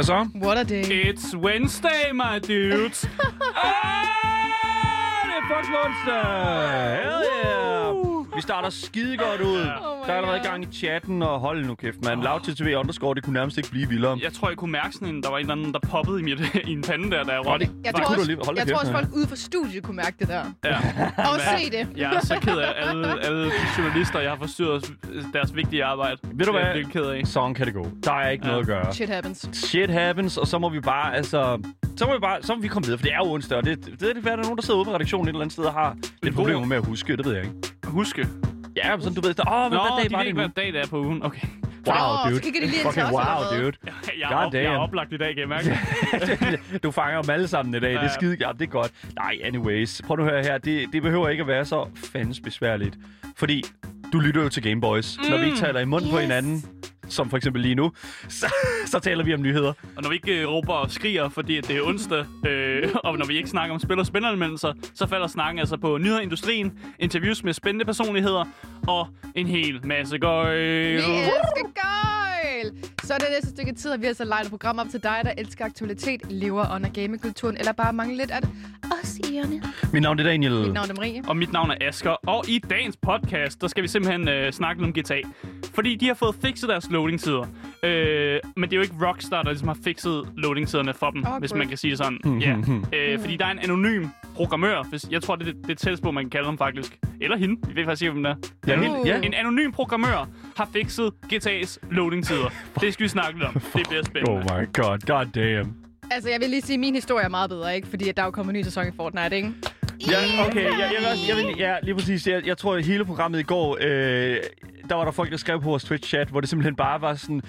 Hvad 0.00 0.04
så? 0.06 0.28
What 0.34 0.58
a 0.58 0.62
day. 0.62 0.82
It's 1.12 1.36
Wednesday, 1.36 2.12
my 2.12 2.38
dudes. 2.48 3.04
Ah, 3.56 5.26
det 5.26 5.34
er 5.38 5.44
fucking 5.54 5.76
onsdag! 5.84 6.22
Hell 7.02 7.24
yeah! 7.44 8.36
Vi 8.36 8.40
starter 8.42 8.70
skide 8.70 9.16
godt 9.16 9.40
ud. 9.40 9.66
Der 10.10 10.16
er 10.16 10.20
allerede 10.20 10.40
gang 10.48 10.64
i 10.64 10.66
chatten, 10.72 11.22
og 11.22 11.40
hold 11.40 11.66
nu 11.66 11.74
kæft, 11.74 12.04
man. 12.04 12.20
Lav 12.20 12.40
til 12.44 12.56
TV 12.56 12.74
underscore, 12.76 13.14
det 13.14 13.24
kunne 13.24 13.34
nærmest 13.34 13.58
ikke 13.58 13.70
blive 13.70 13.88
vildere. 13.88 14.18
Jeg 14.22 14.32
tror, 14.32 14.48
jeg 14.48 14.56
kunne 14.56 14.72
mærke 14.72 14.92
sådan 14.94 15.08
en, 15.08 15.22
der 15.22 15.30
var 15.30 15.36
en 15.36 15.40
eller 15.40 15.54
anden, 15.54 15.72
der 15.72 15.78
poppede 15.78 16.20
i, 16.20 16.22
mit, 16.22 16.40
i 16.68 16.72
en 16.72 16.82
pande 16.82 17.10
der, 17.10 17.22
da 17.24 17.32
jeg 17.32 17.46
råbte. 17.46 17.68
Jeg 17.84 17.94
Det 17.94 18.02
tror, 18.02 18.14
også, 18.16 18.36
jeg 18.56 18.66
tror 18.68 18.78
også, 18.78 18.92
ja. 18.92 18.98
folk 18.98 19.08
ude 19.14 19.26
fra 19.28 19.36
studiet 19.36 19.82
kunne 19.84 19.96
mærke 19.96 20.16
det 20.18 20.28
der. 20.28 20.44
Ja. 20.64 20.76
Og 21.16 21.40
se 21.58 21.70
det. 21.70 21.88
Jeg 21.96 22.12
er 22.14 22.20
så 22.20 22.36
ked 22.42 22.56
af 22.58 22.72
alle, 22.88 23.24
alle 23.26 23.44
de 23.44 23.50
journalister, 23.78 24.20
jeg 24.20 24.30
har 24.30 24.38
forstyrret 24.38 24.92
deres 25.32 25.56
vigtige 25.56 25.84
arbejde. 25.84 26.16
Ved 26.22 26.30
du 26.32 26.38
Det 26.38 26.48
er 26.48 26.52
hvad? 26.52 26.60
Jeg 26.60 26.74
virkelig 26.74 26.92
ked 27.02 27.04
af. 27.10 27.26
Sådan 27.26 27.54
kan 27.54 27.66
det 27.66 27.74
gå. 27.74 27.86
Der 28.04 28.12
er 28.12 28.28
ikke 28.30 28.44
Ja. 28.46 28.50
noget 28.50 28.60
at 28.62 28.66
gøre. 28.66 28.94
Shit 28.94 29.08
happens. 29.08 29.48
Shit 29.52 29.90
happens, 29.90 30.36
og 30.36 30.46
så 30.46 30.58
må 30.58 30.68
vi 30.68 30.80
bare, 30.80 31.16
altså... 31.16 31.58
Så 31.96 32.06
må 32.06 32.12
vi 32.12 32.18
bare, 32.20 32.38
så 32.42 32.54
må 32.54 32.60
vi 32.60 32.68
komme 32.68 32.84
videre, 32.86 32.98
for 32.98 33.04
det 33.06 33.12
er 33.12 33.18
jo 33.26 33.32
onsdag, 33.32 33.58
og 33.58 33.64
det, 33.64 33.84
det, 33.86 34.00
det 34.00 34.08
er 34.16 34.20
være, 34.20 34.32
der 34.36 34.38
er 34.38 34.42
nogen, 34.42 34.56
der 34.56 34.62
sidder 34.62 34.78
ude 34.80 34.84
på 34.84 34.94
redaktionen 34.94 35.24
et 35.26 35.28
eller 35.28 35.40
andet 35.40 35.52
sted 35.52 35.64
og 35.64 35.72
har 35.72 35.96
lidt 36.22 36.34
god- 36.34 36.44
problemer 36.44 36.64
med 36.66 36.76
at 36.76 36.84
huske, 36.86 37.16
det 37.16 37.24
ved 37.26 37.32
jeg 37.34 37.44
ikke. 37.44 37.54
Huske. 37.84 38.28
Ja, 38.84 38.96
sådan, 39.00 39.14
du 39.14 39.20
ved, 39.20 39.30
åh, 39.48 39.68
hvad, 39.68 39.78
Nå, 39.78 39.84
hvad 39.94 40.04
de 40.04 40.08
dag 40.08 40.16
var 40.18 40.22
det 40.24 40.34
nu? 40.34 40.40
hvad 40.40 40.48
dag 40.56 40.72
det 40.72 40.80
er 40.80 40.86
på 40.86 40.98
ugen. 40.98 41.22
Okay. 41.24 41.46
Wow, 41.86 41.96
Nå, 41.96 42.24
dude. 42.30 42.36
så 42.36 42.42
kigger 42.42 42.60
de 42.60 42.66
lige 42.66 42.82
Fucking 42.82 43.06
wow, 43.06 43.60
dude. 43.60 43.72
Jeg 44.20 44.28
God 44.28 44.36
er, 44.36 44.46
op, 44.46 44.54
jeg 44.54 44.64
er 44.64 44.78
oplagt 44.78 45.12
i 45.12 45.16
dag, 45.16 45.28
kan 45.34 45.38
jeg 45.38 45.48
mærke. 45.48 45.78
du 46.82 46.90
fanger 46.90 47.22
dem 47.22 47.30
alle 47.30 47.48
sammen 47.48 47.74
i 47.74 47.80
dag. 47.80 47.90
Det 47.90 47.98
er 47.98 48.02
Ja. 48.02 48.08
skide 48.08 48.36
ja, 48.40 48.52
det 48.52 48.62
er 48.62 48.66
godt. 48.66 48.92
Nej, 49.16 49.38
anyways. 49.44 50.02
Prøv 50.06 50.16
nu 50.16 50.24
at 50.24 50.30
høre 50.30 50.42
her. 50.42 50.58
Det, 50.58 50.86
det 50.92 51.02
behøver 51.02 51.28
ikke 51.28 51.40
at 51.40 51.46
være 51.46 51.64
så 51.64 51.86
fandens 52.12 52.40
besværligt. 52.40 52.96
Fordi 53.36 53.64
du 54.12 54.18
lytter 54.20 54.42
jo 54.42 54.48
til 54.48 54.62
Gameboys. 54.62 55.18
Mm. 55.18 55.30
Når 55.30 55.38
vi 55.38 55.44
ikke 55.44 55.58
taler 55.58 55.80
i 55.80 55.84
munden 55.84 56.10
på 56.10 56.16
Yes. 56.16 56.22
hinanden, 56.22 56.64
som 57.10 57.30
for 57.30 57.36
eksempel 57.36 57.62
lige 57.62 57.74
nu, 57.74 57.92
så, 58.28 58.46
så 58.86 58.98
taler 58.98 59.24
vi 59.24 59.34
om 59.34 59.42
nyheder. 59.42 59.72
Og 59.96 60.02
når 60.02 60.08
vi 60.08 60.14
ikke 60.14 60.40
øh, 60.40 60.48
råber 60.48 60.72
og 60.72 60.90
skriger, 60.90 61.28
fordi 61.28 61.56
at 61.56 61.68
det 61.68 61.76
er 61.76 61.82
onsdag, 61.82 62.24
øh, 62.46 62.88
og 63.04 63.18
når 63.18 63.26
vi 63.26 63.36
ikke 63.36 63.48
snakker 63.48 63.74
om 63.74 63.80
spil 63.80 63.98
og 63.98 64.06
spænderanmeldelser, 64.06 64.72
så 64.94 65.06
falder 65.06 65.26
snakken 65.26 65.58
altså 65.58 65.76
på 65.76 65.98
nyheder 65.98 66.20
i 66.20 66.22
industrien, 66.22 66.78
interviews 66.98 67.44
med 67.44 67.52
spændende 67.52 67.84
personligheder 67.84 68.44
og 68.88 69.08
en 69.34 69.46
hel 69.46 69.86
masse 69.86 70.18
gøj. 70.18 70.56
Vi 70.56 70.94
elsker 70.94 71.70
gøjl! 71.74 72.72
Så 73.10 73.14
er 73.14 73.18
det 73.18 73.28
næste 73.30 73.50
stykke 73.50 73.72
tid, 73.72 73.92
at 73.92 74.00
vi 74.00 74.06
altså 74.06 74.24
legnet 74.24 74.50
program 74.50 74.78
op 74.78 74.86
til 74.90 75.02
dig, 75.02 75.20
der 75.24 75.32
elsker 75.38 75.64
aktualitet, 75.64 76.20
lever 76.32 76.74
under 76.74 76.90
gamekulturen, 76.90 77.56
eller 77.56 77.72
bare 77.72 77.92
mangler 77.92 78.16
lidt 78.16 78.30
af 78.30 78.40
os 79.02 79.16
i 79.18 79.36
ørerne. 79.36 79.62
Mit 79.92 80.02
navn 80.02 80.18
er 80.18 80.24
Daniel. 80.24 80.52
Mit 80.52 80.72
navn 80.72 80.90
er 80.90 80.94
Marie. 80.94 81.22
Og 81.28 81.36
mit 81.36 81.52
navn 81.52 81.70
er 81.70 81.76
Asker, 81.80 82.10
og 82.10 82.48
i 82.48 82.58
dagens 82.58 82.96
podcast, 82.96 83.60
der 83.60 83.68
skal 83.68 83.82
vi 83.82 83.88
simpelthen 83.88 84.28
øh, 84.28 84.52
snakke 84.52 84.84
om 84.84 84.92
GTA. 84.92 85.20
Fordi 85.74 85.96
de 85.96 86.06
har 86.06 86.14
fået 86.14 86.34
fikset 86.42 86.68
deres 86.68 86.90
loading-tider. 86.90 87.46
Øh, 87.82 88.40
men 88.60 88.70
det 88.70 88.76
er 88.76 88.78
jo 88.78 88.82
ikke 88.82 89.06
Rockstar, 89.06 89.42
der 89.42 89.50
ligesom 89.50 89.68
har 89.68 89.76
fikset 89.84 90.24
loading-tiderne 90.36 90.94
for 90.94 91.10
dem, 91.10 91.18
Awkward. 91.24 91.40
hvis 91.40 91.54
man 91.54 91.68
kan 91.68 91.76
sige 91.76 91.90
det 91.90 91.98
sådan. 91.98 92.40
Ja. 92.40 92.56
øh, 92.98 93.20
fordi 93.20 93.36
der 93.36 93.46
er 93.46 93.50
en 93.50 93.58
anonym 93.58 94.06
programmør, 94.36 94.82
hvis, 94.90 95.06
jeg 95.10 95.22
tror, 95.22 95.36
det 95.36 95.48
er 95.48 95.52
det, 95.52 95.66
det 95.68 95.78
tætteste 95.78 96.02
på, 96.04 96.10
man 96.10 96.24
kan 96.24 96.30
kalde 96.30 96.44
ham 96.46 96.58
faktisk. 96.58 96.98
Eller 97.20 97.36
hende, 97.36 97.56
vi 97.68 97.74
ved 97.76 97.84
faktisk 97.84 98.02
ikke, 98.02 98.12
hvem 98.12 98.22
det 98.22 98.30
er. 98.32 98.36
Ja, 98.66 98.76
Uh. 98.76 98.82
helt, 98.96 99.06
ja. 99.06 99.20
En 99.20 99.34
anonym 99.34 99.70
programmør 99.72 100.28
har 100.56 100.68
fikset 100.72 101.10
GTA's 101.32 101.78
loading-tider. 101.90 102.50
det 102.80 102.92
skal 102.94 103.04
vi 103.04 103.08
snakke 103.08 103.38
lidt 103.38 103.48
om. 103.48 103.52
Det 103.54 103.86
bliver 103.88 104.04
spændende. 104.04 104.32
Oh 104.32 104.38
my 104.60 104.66
god, 104.72 104.98
god 105.06 105.26
damn. 105.34 105.74
Altså, 106.10 106.30
jeg 106.30 106.40
vil 106.40 106.50
lige 106.50 106.62
sige, 106.62 106.74
at 106.74 106.80
min 106.80 106.94
historie 106.94 107.24
er 107.24 107.28
meget 107.28 107.50
bedre, 107.50 107.76
ikke? 107.76 107.88
Fordi 107.88 108.08
at 108.08 108.16
der 108.16 108.22
er 108.22 108.26
jo 108.26 108.30
kommet 108.30 108.54
en 108.54 108.58
ny 108.60 108.62
sæson 108.62 108.86
i 108.88 108.90
Fortnite, 108.96 109.36
ikke? 109.36 109.52
Ja, 110.08 110.46
okay. 110.48 110.64
Jeg, 110.64 110.72
jeg, 110.80 110.90
vil, 110.98 111.06
også- 111.12 111.24
jeg 111.28 111.36
vil, 111.36 111.54
ja, 111.58 111.74
lige 111.82 111.94
præcis. 111.94 112.26
Jeg, 112.26 112.46
jeg 112.46 112.58
tror, 112.58 112.74
at 112.76 112.84
hele 112.84 113.04
programmet 113.04 113.38
i 113.40 113.42
går, 113.42 113.78
øh, 113.80 114.36
der 114.90 114.96
var 114.96 115.04
der 115.04 115.12
folk, 115.12 115.30
der 115.30 115.36
skrev 115.36 115.60
på 115.60 115.68
vores 115.68 115.84
Twitch-chat, 115.84 116.28
hvor 116.30 116.40
det 116.40 116.48
simpelthen 116.48 116.76
bare 116.76 117.00
var 117.00 117.14
sådan... 117.14 117.42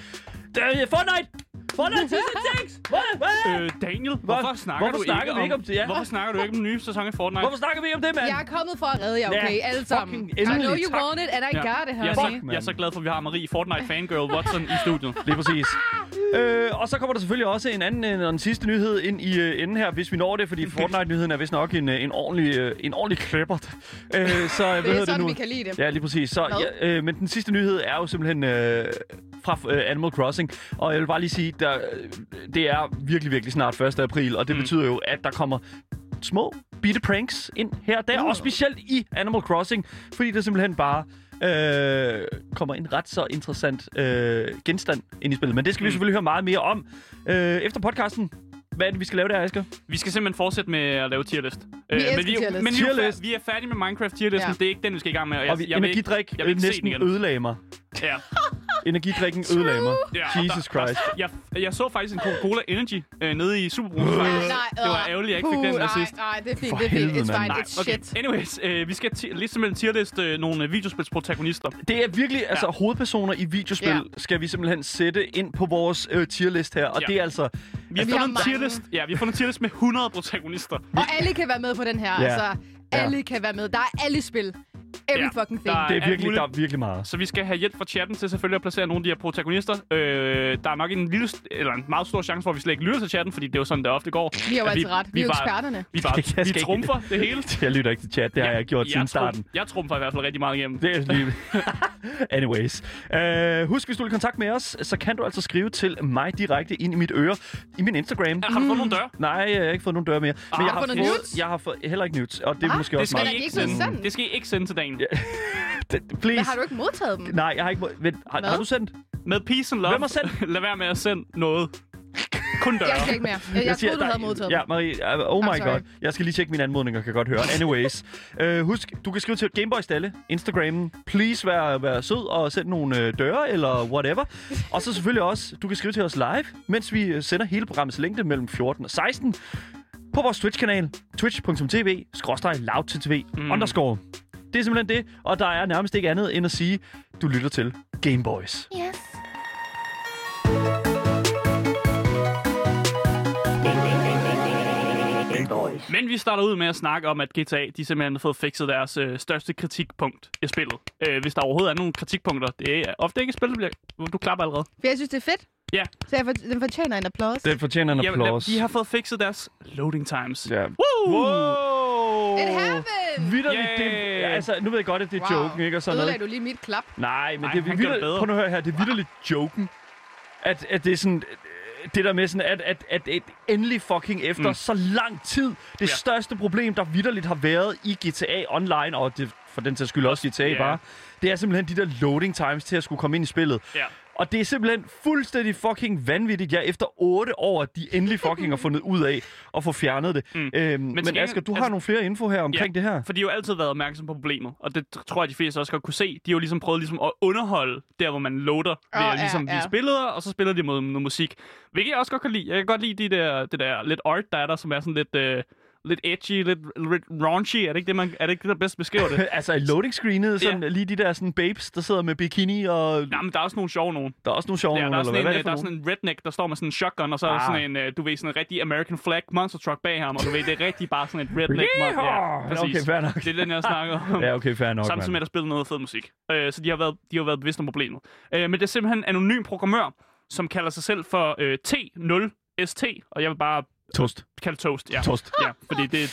"Der 0.55 0.61
er 0.61 0.85
Fortnite! 0.89 1.29
Fortnite 1.75 2.09
Season 2.09 2.41
6! 2.59 2.79
Hvad? 2.89 2.99
Hvad? 3.17 3.61
Øh, 3.61 3.69
Daniel, 3.81 4.15
hvorfor 4.23 4.51
snakker 4.55 4.79
hvorfor 4.85 4.97
du 4.97 5.03
snakker 5.03 5.23
ikke 5.23 5.33
vi 5.35 5.39
om, 5.39 5.43
ikke 5.43 5.55
om 5.55 5.61
det? 5.63 5.75
Ja. 5.75 5.85
Hvorfor 5.85 6.03
snakker 6.03 6.33
du 6.33 6.39
ikke 6.39 6.49
om 6.49 6.55
den 6.55 6.63
nye 6.63 6.79
sæson 6.79 7.07
i 7.07 7.11
Fortnite? 7.11 7.39
Hvorfor 7.41 7.57
snakker 7.57 7.81
vi 7.81 7.87
ikke 7.87 7.95
om 7.95 8.01
det, 8.01 8.11
mand? 8.15 8.27
Jeg 8.27 8.39
er 8.41 8.45
kommet 8.57 8.75
for 8.79 8.85
at 8.85 9.01
redde 9.01 9.19
jer, 9.21 9.27
okay? 9.29 9.55
Ja, 9.57 9.67
Alle 9.69 9.85
sammen. 9.85 10.29
I 10.37 10.43
know 10.43 10.55
you 10.83 10.89
tak. 10.91 11.01
want 11.01 11.19
it, 11.23 11.29
and 11.35 11.43
I 11.51 11.55
Ja. 11.57 11.61
got 11.71 11.85
it, 11.89 11.95
Jeg 11.97 12.07
er, 12.07 12.21
honey. 12.21 12.39
så, 12.39 12.45
jeg 12.51 12.55
er 12.55 12.59
så 12.71 12.73
glad 12.73 12.91
for, 12.91 12.99
at 12.99 13.03
vi 13.03 13.09
har 13.09 13.19
Marie, 13.19 13.47
Fortnite 13.51 13.83
fangirl 13.87 14.31
Watson 14.33 14.61
i 14.63 14.75
studiet. 14.85 15.13
Lige 15.27 15.35
præcis. 15.35 15.67
øh, 16.35 16.69
og 16.81 16.89
så 16.89 16.97
kommer 16.97 17.13
der 17.13 17.19
selvfølgelig 17.19 17.47
også 17.47 17.69
en 17.69 17.81
anden 17.81 18.03
øh, 18.03 18.19
og 18.27 18.31
den 18.31 18.39
sidste 18.39 18.67
nyhed 18.67 18.99
ind 19.01 19.21
i 19.21 19.39
øh, 19.39 19.61
enden 19.63 19.77
her, 19.77 19.91
hvis 19.91 20.11
vi 20.11 20.17
når 20.17 20.35
det, 20.35 20.49
fordi 20.49 20.69
Fortnite-nyheden 20.69 21.31
er 21.31 21.37
vist 21.37 21.51
nok 21.51 21.73
en, 21.73 21.89
øh, 21.89 22.03
en 22.03 22.11
ordentlig, 22.11 22.57
øh, 22.57 22.75
en 22.79 22.93
ordentlig 22.93 23.17
klipper. 23.17 23.57
Øh, 24.15 24.29
så 24.29 24.63
hvad 24.81 24.83
Det 24.83 25.01
er 25.01 25.05
sådan, 25.05 25.19
nu? 25.21 25.27
vi 25.27 25.33
kan 25.33 25.47
lide 25.47 25.63
det. 25.63 25.79
Ja, 25.79 25.89
lige 25.89 26.01
præcis. 26.01 26.29
Så, 26.29 26.65
ja, 26.81 26.87
øh, 26.87 27.03
men 27.03 27.15
den 27.15 27.27
sidste 27.31 27.51
nyhed 27.51 27.81
er 27.83 27.95
jo 27.95 28.07
simpelthen 28.07 28.43
øh, 28.43 28.85
fra 29.43 29.57
øh, 29.69 29.83
Animal 29.87 30.11
Crossing. 30.11 30.49
Og 30.77 30.91
jeg 30.93 30.99
vil 31.01 31.07
bare 31.07 31.19
lige 31.19 31.29
sige, 31.29 31.53
der, 31.59 31.73
øh, 31.73 32.09
det 32.53 32.69
er 32.69 32.95
virkelig, 33.01 33.31
virkelig 33.31 33.53
snart 33.53 33.81
1. 33.81 33.99
april, 33.99 34.37
og 34.37 34.47
det 34.47 34.55
mm. 34.55 34.61
betyder 34.61 34.85
jo, 34.85 34.97
at 34.97 35.19
der 35.23 35.31
kommer 35.31 35.57
små 36.21 36.53
bitte 36.81 36.99
pranks 36.99 37.51
ind 37.55 37.71
her 37.83 37.97
og 37.97 38.07
der, 38.07 38.21
Uh. 38.23 38.29
og 38.29 38.35
specielt 38.35 38.79
i 38.79 39.05
Animal 39.11 39.41
Crossing, 39.41 39.85
fordi 40.13 40.31
det 40.31 40.43
simpelthen 40.43 40.75
bare 40.75 41.03
øh, 41.43 42.27
kommer 42.55 42.75
en 42.75 42.93
ret 42.93 43.09
så 43.09 43.27
interessant 43.29 43.89
øh, 43.99 44.47
genstand 44.65 45.01
ind 45.21 45.33
i 45.33 45.35
spillet. 45.35 45.55
Men 45.55 45.65
det 45.65 45.73
skal 45.73 45.83
vi 45.83 45.87
Mm. 45.87 45.91
selvfølgelig 45.91 46.13
høre 46.13 46.21
meget 46.21 46.43
mere 46.43 46.59
om 46.59 46.85
øh, 47.29 47.35
efter 47.57 47.79
podcasten. 47.79 48.29
Hvad 48.75 48.87
er 48.87 48.91
det, 48.91 48.99
vi 48.99 49.05
skal 49.05 49.17
lave 49.17 49.29
der, 49.29 49.41
Asger? 49.43 49.63
Vi 49.87 49.97
skal 49.97 50.11
simpelthen 50.11 50.37
fortsætte 50.37 50.71
med 50.71 50.79
at 50.79 51.09
lave 51.09 51.23
tierlist. 51.23 51.59
Vi 51.89 51.95
elsker 51.95 52.15
men 52.17 52.25
vi, 52.25 52.31
tierlist. 52.35 52.63
Men 52.63 52.73
vi, 52.73 52.81
er 52.81 52.87
jo 52.87 52.93
Tierlist. 52.95 53.17
fær- 53.17 53.21
vi 53.21 53.33
er 53.33 53.39
færdige 53.45 53.67
med 53.67 53.75
Minecraft 53.85 54.15
tierlisten. 54.15 54.49
Ja. 54.49 54.53
Det 54.59 54.65
er 54.65 54.69
ikke 54.69 54.81
den, 54.83 54.93
vi 54.93 54.99
skal 54.99 55.11
i 55.11 55.15
gang 55.15 55.29
med. 55.29 55.37
Og 55.37 55.43
jeg, 55.43 55.51
Og 55.51 55.59
vi, 55.59 55.65
jeg, 55.69 55.77
energidrik 55.77 56.33
jeg 56.37 56.45
vil 56.45 56.49
ikke 56.51 56.61
se 56.61 56.67
næsten 56.67 56.85
den 56.85 56.91
igen. 57.01 57.07
ødelagde 57.07 57.39
mig. 57.39 57.55
Ja. 58.01 58.15
Energidrikken 58.85 59.45
ødelagde 59.57 59.81
mig. 59.81 59.95
Ja, 60.15 60.19
Jesus 60.43 60.65
der- 60.67 60.79
der- 60.81 60.85
Christ. 60.87 60.99
Jeg, 61.17 61.29
jeg 61.63 61.73
så 61.73 61.89
faktisk 61.93 62.13
en 62.13 62.19
Coca-Cola 62.19 62.61
Energy 62.67 63.03
øh, 63.21 63.33
nede 63.35 63.59
i. 63.59 63.61
Nej, 63.61 63.89
faktisk. 63.89 64.47
nej, 64.47 64.55
Det 64.71 64.89
var 64.89 65.05
ærgerligt, 65.09 65.29
jeg 65.29 65.37
ikke 65.37 65.49
fik 65.53 65.57
den 65.57 65.73
der 65.73 65.79
nej, 65.79 65.87
sidst. 65.97 66.15
Nej, 66.15 66.41
det 66.43 66.51
er 66.51 66.55
fint, 66.55 66.69
For 66.69 66.77
det 66.77 66.85
er 66.85 66.89
fint. 66.89 67.01
helvede, 67.01 67.19
It's 67.33 67.43
fine, 67.43 67.53
it's 67.53 67.79
okay. 67.81 67.91
shit. 67.91 68.17
Anyways, 68.17 68.59
øh, 68.63 68.87
vi 68.87 68.93
skal 68.93 69.11
lige 69.35 69.47
simpelthen 69.47 69.75
tierliste 69.75 70.21
øh, 70.23 70.39
nogle 70.39 70.63
øh, 70.63 70.71
videospilsprotagonister. 70.71 71.69
Det 71.87 72.03
er 72.03 72.07
virkelig, 72.07 72.49
altså 72.49 72.67
hovedpersoner 72.79 73.33
i 73.37 73.45
videospil, 73.45 73.87
Ja. 73.89 73.99
skal 74.17 74.41
vi 74.41 74.47
simpelthen 74.47 74.83
sætte 74.83 75.37
ind 75.37 75.53
på 75.53 75.65
vores 75.65 76.07
øh, 76.11 76.27
tierlist 76.27 76.73
her. 76.73 76.85
Og 76.85 77.01
Ja. 77.01 77.05
det 77.07 77.15
er 77.19 77.23
altså... 77.23 77.49
Vi 77.89 77.99
har 77.99 78.05
Vi 78.05 78.11
fundet 78.11 78.19
har 78.19 78.27
en 78.27 78.51
tierlist. 78.51 78.81
Ja, 78.93 79.05
vi 79.05 79.13
har 79.13 79.17
fundet 79.17 79.33
en 79.33 79.37
tierlist 79.37 79.61
med 79.61 79.69
100 79.69 80.09
protagonister. 80.09 80.75
Og 80.97 81.03
alle 81.19 81.33
kan 81.33 81.47
være 81.47 81.59
med 81.59 81.75
på 81.75 81.83
den 81.83 81.99
her. 81.99 82.21
Ja. 82.21 82.27
Altså, 82.27 82.57
alle 82.91 83.23
kan 83.23 83.43
være 83.43 83.53
med. 83.53 83.69
Der 83.69 83.77
er 83.77 84.03
alle 84.05 84.21
spil. 84.21 84.53
Every 85.09 85.21
Ja, 85.21 85.41
fucking 85.41 85.59
thing. 85.59 85.75
der 85.75 85.87
Det 85.87 85.97
er 85.97 86.07
virkelig, 86.07 86.25
muligt. 86.27 86.39
der 86.39 86.43
er 86.47 86.51
virkelig 86.55 86.79
meget. 86.79 87.07
Så 87.07 87.17
vi 87.17 87.25
skal 87.25 87.45
have 87.45 87.57
hjælp 87.57 87.77
fra 87.77 87.85
chatten 87.85 88.15
til 88.15 88.29
selvfølgelig 88.29 88.55
at 88.55 88.61
placere 88.61 88.87
nogle 88.87 88.99
af 88.99 89.03
de 89.03 89.09
her 89.09 89.15
protagonister. 89.15 89.73
Øh, 89.91 90.57
der 90.63 90.69
er 90.69 90.75
nok 90.75 90.91
en 90.91 91.07
lille, 91.09 91.27
eller 91.51 91.73
en 91.73 91.85
meget 91.87 92.07
stor 92.07 92.21
chance 92.21 92.43
for, 92.43 92.49
at 92.49 92.55
vi 92.55 92.61
slet 92.61 92.71
ikke 92.71 92.83
lytter 92.83 92.99
til 92.99 93.09
chatten, 93.09 93.31
fordi 93.33 93.47
det 93.47 93.55
er 93.55 93.59
jo 93.59 93.65
sådan, 93.65 93.83
det 93.83 93.91
ofte 93.91 94.11
går. 94.11 94.31
Vi 94.49 94.55
har 94.55 94.63
jo 94.63 94.69
altid 94.69 94.89
ret. 94.89 95.07
Vi 95.13 95.19
er 95.21 95.23
jo 95.25 95.29
bare- 95.31 95.43
eksperterne. 95.43 95.85
Vi, 95.93 96.01
bare, 96.07 96.21
skal 96.23 96.45
vi 96.45 96.49
ikke- 96.49 96.59
trumfer 96.59 97.01
det 97.09 97.19
hele. 97.19 97.43
Jeg 97.61 97.71
lytter 97.71 97.91
ikke 97.91 98.01
til 98.01 98.11
chat, 98.11 98.35
det 98.35 98.43
har 98.43 98.51
jeg 98.51 98.65
gjort 98.65 98.87
siden 98.87 98.99
jeg 99.01 99.09
starten. 99.09 99.45
Jeg 99.53 99.67
trumfer 99.67 99.95
i 99.95 99.99
hvert 99.99 100.13
fald 100.13 100.23
rigtig 100.23 100.39
meget 100.39 100.57
igennem. 100.57 100.79
Det 100.79 100.97
er 100.97 101.13
lige... 101.13 101.33
Anyways. 102.37 102.81
Uh, 103.13 103.69
husk, 103.69 103.87
hvis 103.87 103.97
du 103.97 104.03
vil 104.03 104.09
i 104.09 104.13
kontakt 104.13 104.39
med 104.39 104.49
os, 104.51 104.77
så 104.81 104.97
kan 104.97 105.15
du 105.15 105.23
altså 105.23 105.41
skrive 105.41 105.69
til 105.69 105.97
mig 106.03 106.37
direkte 106.37 106.81
ind 106.81 106.93
i 106.93 106.95
mit 106.97 107.11
øre, 107.15 107.35
i 107.77 107.81
min 107.81 107.95
Instagram. 107.95 108.43
Har 108.49 108.59
du 108.59 108.65
fået 108.65 108.77
nogle 108.77 108.91
døre? 108.91 109.09
Nej, 109.19 109.31
jeg 109.31 109.63
har 109.63 109.71
ikke 109.71 109.83
fået 109.83 109.93
nogen 109.93 110.05
døre 110.05 110.19
mere. 110.19 110.33
Men 110.57 110.65
jeg 110.65 110.73
har 110.73 110.85
fået 110.85 111.37
jeg 111.37 111.45
har 111.47 111.57
fået 111.57 111.75
heller 111.83 112.05
ikke 112.05 112.17
nudes, 112.17 112.39
og 112.39 112.55
det 112.55 112.63
er 112.63 112.67
Hva? 112.67 112.77
måske 112.77 112.91
Det 112.91 112.99
også 113.01 113.11
skal, 113.11 113.17
meget. 113.25 113.27
er 113.27 113.31
I 113.31 113.39
de 113.39 113.43
ikke 113.43 113.81
sende. 113.81 114.03
det 114.03 114.13
skal 114.13 114.25
I 114.25 114.27
ikke 114.27 114.47
sende 114.47 114.65
til 114.65 114.75
dagen. 114.81 114.99
Det- 115.91 116.01
Please. 116.21 116.35
Men 116.35 116.45
har 116.45 116.55
du 116.55 116.61
ikke 116.61 116.75
modtaget 116.75 117.19
dem? 117.19 117.27
Nej, 117.35 117.53
jeg 117.55 117.63
har 117.63 117.69
ikke... 117.69 117.79
må- 117.79 117.89
Vent, 117.99 118.17
har, 118.31 118.39
Hvad? 118.39 118.49
har 118.49 118.57
du 118.57 118.63
sendt? 118.63 118.91
Med 119.25 119.39
peace 119.39 119.75
and 119.75 119.81
love. 119.81 119.91
Hvem 119.93 120.01
har 120.01 120.07
sendt? 120.07 120.31
Lad 120.53 120.61
være 120.61 120.77
med 120.77 120.87
at 120.87 120.97
sende 120.97 121.23
noget. 121.39 121.69
Kun 122.61 122.77
døre. 122.77 122.89
Jeg 122.89 122.97
skal 123.01 123.13
ikke 123.13 123.23
mere. 123.23 123.39
Jeg, 123.55 123.65
jeg 123.65 123.77
troede, 123.77 123.95
du 123.95 123.99
der- 123.99 124.05
havde 124.05 124.21
modtaget 124.21 124.51
Ja. 124.51 124.61
Marie, 124.67 124.95
uh, 125.17 125.35
oh 125.35 125.43
my 125.43 125.59
god. 125.63 125.79
Jeg 126.01 126.13
skal 126.13 126.25
lige 126.25 126.33
tjekke 126.33 126.51
mine 126.51 126.63
anmodninger, 126.63 127.01
kan 127.01 127.13
godt 127.13 127.27
høre. 127.27 127.39
Anyways. 127.55 128.03
uh, 128.43 128.59
husk, 128.69 128.91
du 129.05 129.11
kan 129.11 129.21
skrive 129.21 129.35
til 129.35 129.49
Gameboy 129.55 129.79
Stalle, 129.81 130.13
Instagramen. 130.29 130.91
Please 131.05 131.47
vær, 131.47 131.77
vær 131.77 132.01
sød 132.01 132.29
og 132.29 132.51
send 132.51 132.67
nogle 132.67 133.07
uh, 133.07 133.13
døre 133.19 133.49
eller 133.51 133.83
whatever. 133.85 134.23
og 134.71 134.81
så 134.81 134.93
selvfølgelig 134.93 135.21
også, 135.23 135.55
du 135.61 135.67
kan 135.67 135.77
skrive 135.77 135.91
til 135.91 136.03
os 136.03 136.15
live, 136.15 136.43
mens 136.67 136.93
vi 136.93 137.03
øh, 137.03 137.23
sender 137.23 137.45
hele 137.45 137.65
programmets 137.65 137.99
længde 137.99 138.23
mellem 138.23 138.47
14 138.47 138.85
og 138.85 138.91
16 138.91 139.35
på 140.13 140.21
vores 140.21 140.39
Twitch-kanal, 140.39 140.89
twitch.tv, 141.17 142.05
skråstrej 142.13 142.53
loud 142.53 143.23
mm. 143.37 143.51
underscore. 143.51 143.97
Det 144.53 144.59
er 144.59 144.63
simpelthen 144.63 144.97
det, 144.97 145.05
og 145.23 145.39
der 145.39 145.47
er 145.47 145.65
nærmest 145.65 145.95
ikke 145.95 146.09
andet 146.09 146.37
end 146.37 146.45
at 146.45 146.51
sige, 146.51 146.79
du 147.21 147.27
lytter 147.27 147.49
til 147.49 147.73
Gameboys. 148.01 148.69
Yes. 148.75 149.11
Men 155.91 156.07
vi 156.09 156.17
starter 156.17 156.43
ud 156.43 156.55
med 156.55 156.67
at 156.67 156.75
snakke 156.75 157.07
om, 157.07 157.21
at 157.21 157.29
GTA 157.39 157.65
de 157.77 157.85
simpelthen 157.85 158.13
har 158.13 158.19
fået 158.19 158.35
fikset 158.35 158.67
deres 158.67 158.97
øh, 158.97 159.19
største 159.19 159.53
kritikpunkt 159.53 160.29
i 160.41 160.47
spillet. 160.47 160.75
Øh, 161.07 161.21
hvis 161.21 161.33
der 161.33 161.41
overhovedet 161.41 161.71
er 161.71 161.75
nogle 161.75 161.93
kritikpunkter. 161.93 162.47
Det 162.59 162.79
er 162.79 162.93
ofte 162.97 163.21
ikke 163.21 163.33
spil. 163.33 163.49
Du 164.13 164.17
klapper 164.17 164.43
allerede. 164.43 164.65
For 164.79 164.87
jeg 164.87 164.97
synes, 164.97 165.09
det 165.09 165.17
er 165.17 165.31
fedt. 165.31 165.45
Ja. 165.73 165.83
Så 166.07 166.15
jeg 166.15 166.25
for, 166.25 166.33
den 166.33 166.59
fortjener 166.61 166.97
en 166.97 167.05
applaus. 167.05 167.41
Den 167.41 167.59
fortjener 167.59 167.93
en 167.93 168.07
applaus. 168.07 168.45
de 168.45 168.59
har 168.59 168.67
fået 168.67 168.87
fikset 168.87 169.19
deres 169.19 169.49
loading 169.65 170.07
times. 170.07 170.47
Ja. 170.51 170.63
Woo! 170.63 171.13
Wow! 171.13 172.37
It 172.37 172.47
happened! 172.59 173.31
Vitterligt, 173.31 173.67
det, 173.77 173.85
Yay! 173.85 174.23
altså, 174.23 174.55
nu 174.61 174.69
ved 174.69 174.77
jeg 174.77 174.85
godt, 174.85 175.01
at 175.01 175.11
det 175.11 175.21
er 175.21 175.33
Wow. 175.35 175.43
joken, 175.43 175.61
ikke? 175.61 175.77
Og 175.77 175.83
sådan 175.83 175.95
noget. 175.97 176.07
Ødelagde 176.07 176.23
du 176.25 176.29
lige 176.29 176.39
mit 176.39 176.61
klap? 176.61 176.83
Nej, 176.97 177.31
men 177.31 177.41
Nej, 177.41 177.51
det 177.51 177.59
er 177.67 177.75
det 177.75 177.77
bedre. 177.77 178.17
Prøv 178.19 178.25
nu 178.27 178.33
at 178.33 178.39
høre 178.39 178.49
her, 178.49 178.61
det 178.61 178.73
er 178.73 178.77
vidderligt 178.77 179.07
joken. 179.31 179.69
At, 180.43 180.65
at 180.69 180.83
det 180.83 180.93
er 180.93 180.97
sådan... 180.97 181.23
Det 181.95 182.05
der 182.05 182.13
med 182.13 182.27
sådan, 182.27 182.47
at, 182.47 182.61
at, 182.61 182.83
at, 182.89 183.07
at 183.07 183.21
endelig 183.47 183.81
fucking 183.81 184.21
efter 184.23 184.47
mm. 184.47 184.53
Så 184.53 184.73
lang 184.73 185.23
tid, 185.23 185.47
det 185.79 185.81
Ja. 185.81 185.85
største 185.85 186.35
problem, 186.35 186.73
der 186.73 186.83
vidderligt 186.83 187.25
har 187.25 187.35
været 187.35 187.77
i 187.83 187.93
GTA 188.07 188.43
Online, 188.49 188.97
og 188.97 189.17
det, 189.17 189.31
for 189.47 189.61
den 189.61 189.75
sags 189.75 189.89
skyld 189.89 190.05
også 190.05 190.29
GTA 190.29 190.47
Ja. 190.47 190.57
bare, 190.57 190.77
det 191.21 191.31
er 191.31 191.35
simpelthen 191.35 191.77
de 191.77 191.81
der 191.81 191.87
loading 192.01 192.35
times 192.35 192.63
til 192.63 192.75
at 192.75 192.83
skulle 192.83 192.99
komme 192.99 193.17
ind 193.17 193.23
i 193.23 193.27
spillet. 193.27 193.61
Ja. 193.75 193.83
Og 194.21 194.31
det 194.31 194.39
er 194.39 194.43
simpelthen 194.45 194.85
fuldstændig 195.03 195.55
fucking 195.55 196.07
vanvittigt, 196.07 196.53
ja, 196.53 196.59
efter 196.59 196.85
otte 197.01 197.39
år, 197.39 197.61
at 197.61 197.75
de 197.75 197.95
endelig 197.95 198.19
fucking 198.19 198.49
har 198.49 198.55
fundet 198.65 198.79
ud 198.79 199.03
af 199.03 199.21
at 199.57 199.63
få 199.63 199.71
fjernet 199.71 200.15
det. 200.15 200.25
Mm. 200.35 200.51
Øhm, 200.53 200.81
men, 200.81 200.95
men 201.05 201.17
Asger, 201.17 201.41
du 201.41 201.51
har 201.51 201.57
altså- 201.57 201.69
nogle 201.69 201.81
flere 201.81 202.05
info 202.05 202.29
her 202.29 202.41
omkring 202.41 202.75
det 202.75 202.83
her. 202.83 203.03
For 203.03 203.13
de 203.13 203.21
har 203.21 203.25
jo 203.25 203.29
altid 203.29 203.53
været 203.53 203.69
opmærksom 203.69 204.05
på 204.05 204.13
problemet, 204.13 204.53
og 204.59 204.75
det 204.75 204.85
tror 205.07 205.23
jeg, 205.23 205.29
de 205.29 205.35
fleste 205.35 205.59
også 205.59 205.71
godt 205.71 205.83
kunne 205.83 205.93
se. 205.93 206.13
De 206.25 206.31
har 206.31 206.33
jo 206.33 206.39
ligesom 206.39 206.59
prøvet 206.59 206.79
ligesom 206.79 206.99
at 207.03 207.11
underholde 207.21 207.81
der, 207.99 208.09
hvor 208.09 208.19
man 208.19 208.39
loader 208.39 208.75
ved 208.95 209.01
Åh, 209.05 209.13
at 209.13 209.19
ligesom 209.19 209.47
ja, 209.47 209.55
vise 209.55 209.65
ja. 209.65 209.69
billeder, 209.69 210.05
og 210.05 210.21
så 210.23 210.31
spiller 210.31 210.53
de 210.53 210.63
mod 210.63 210.81
noget 210.81 211.01
musik. 211.01 211.35
Hvilket 211.71 211.91
jeg 211.91 211.99
også 211.99 212.11
godt 212.11 212.21
kan 212.21 212.31
lide. 212.31 212.49
Jeg 212.49 212.57
kan 212.57 212.65
godt 212.65 212.81
lide 212.81 213.03
de 213.03 213.15
der, 213.15 213.45
det 213.45 213.59
der 213.59 213.83
lidt 213.83 214.01
art, 214.05 214.23
der 214.31 214.37
er 214.37 214.47
der, 214.47 214.55
som 214.55 214.71
er 214.71 214.79
sådan 214.79 214.93
lidt... 214.93 215.15
Øh, 215.15 215.43
lidt 215.85 215.99
edgy, 216.03 216.43
lidt, 216.43 216.59
lidt 216.91 217.03
raunchy. 217.23 217.57
Er 217.57 217.67
det 217.73 217.75
ikke 217.75 217.87
det, 217.87 217.95
man, 217.95 218.13
er 218.19 218.25
det 218.25 218.31
ikke 218.31 218.41
det, 218.41 218.49
der 218.49 218.55
bedst 218.55 218.77
beskriver 218.77 219.07
det? 219.07 219.27
altså 219.31 219.59
loading 219.67 219.93
screenet, 219.93 220.41
sådan 220.41 220.63
Ja. 220.63 220.69
lige 220.69 220.85
de 220.85 220.95
der 220.95 221.13
sådan 221.13 221.33
babes, 221.33 221.71
der 221.71 221.81
sidder 221.81 222.01
med 222.01 222.15
bikini, 222.15 222.63
og 222.65 223.03
Jamen, 223.11 223.31
der 223.31 223.39
er 223.39 223.43
også 223.43 223.55
nogle 223.55 223.69
sjove 223.69 223.93
nogen. 223.93 224.13
der 224.25 224.31
er 224.31 224.35
også 224.35 224.47
nogle 224.47 224.59
sjove 224.59 224.75
Ja, 224.77 224.81
nogle, 224.81 224.93
der 224.93 224.97
er 224.97 225.01
eller 225.01 225.13
sådan, 225.13 225.23
hvad, 225.23 225.31
en, 225.31 225.35
hvad 225.35 225.39
øh, 225.39 225.45
der 225.45 225.51
er 225.51 225.55
sådan 225.55 225.73
en 225.77 225.87
redneck, 225.87 226.23
der 226.25 226.31
står 226.31 226.47
med 226.47 226.55
sådan 226.55 226.67
en 226.67 226.71
shotgun, 226.71 227.13
og 227.13 227.19
så 227.19 227.27
er 227.27 227.31
Ah. 227.31 227.41
sådan 227.47 227.63
en, 227.71 227.75
øh, 227.77 227.93
du 227.97 228.01
ved, 228.03 228.17
sådan 228.17 228.29
en 228.29 228.35
rigtig 228.35 228.61
American 228.61 228.97
flag 228.97 229.21
monster 229.31 229.59
truck 229.59 229.81
bag 229.83 230.01
ham, 230.03 230.15
og 230.15 230.23
du 230.25 230.29
ved, 230.29 230.43
det 230.43 230.61
er 230.61 230.65
rigtig 230.65 230.89
bare 230.89 231.07
sådan 231.07 231.27
et 231.27 231.31
redneck. 231.37 231.69
Yeehaw! 231.79 232.05
ja, 232.05 232.47
præcis. 232.47 232.75
Okay, 232.75 232.85
fair 232.93 233.01
nok. 233.01 233.13
Det 233.15 233.27
er 233.27 233.33
den, 233.33 233.51
jeg 233.51 233.63
snakker 233.63 233.99
om. 234.15 234.21
Ja, 234.23 234.35
okay, 234.35 234.55
fair 234.55 234.73
nok, 234.73 234.85
Samtidig 234.85 235.11
med, 235.11 235.17
at 235.17 235.21
der 235.21 235.25
spiller 235.33 235.47
noget 235.47 235.67
fed 235.67 235.79
musik. 235.79 236.11
Øh, 236.31 236.51
så 236.51 236.61
de 236.61 236.69
har, 236.69 236.77
været, 236.77 236.95
de 237.11 237.17
har 237.17 237.23
været 237.23 237.39
bevidste 237.39 237.59
om 237.59 237.65
problemet. 237.65 237.99
Øh, 238.33 238.41
men 238.41 238.53
det 238.53 238.61
er 238.61 238.65
simpelthen 238.67 238.97
en 238.99 239.05
anonym 239.05 239.43
programmør, 239.43 239.93
som 240.29 240.47
kalder 240.47 240.69
sig 240.69 240.83
selv 240.83 241.05
for 241.05 241.35
øh, 241.39 241.57
T0ST, 241.67 242.99
og 243.11 243.21
jeg 243.21 243.29
vil 243.31 243.37
bare 243.37 243.63
Toast. 243.95 244.25
kalde 244.41 244.57
toast. 244.57 244.89
Ja, 244.91 245.01
Toast. 245.01 245.31
ja 245.41 245.51
fordi 245.71 245.87
det 245.87 246.03
er 246.03 246.07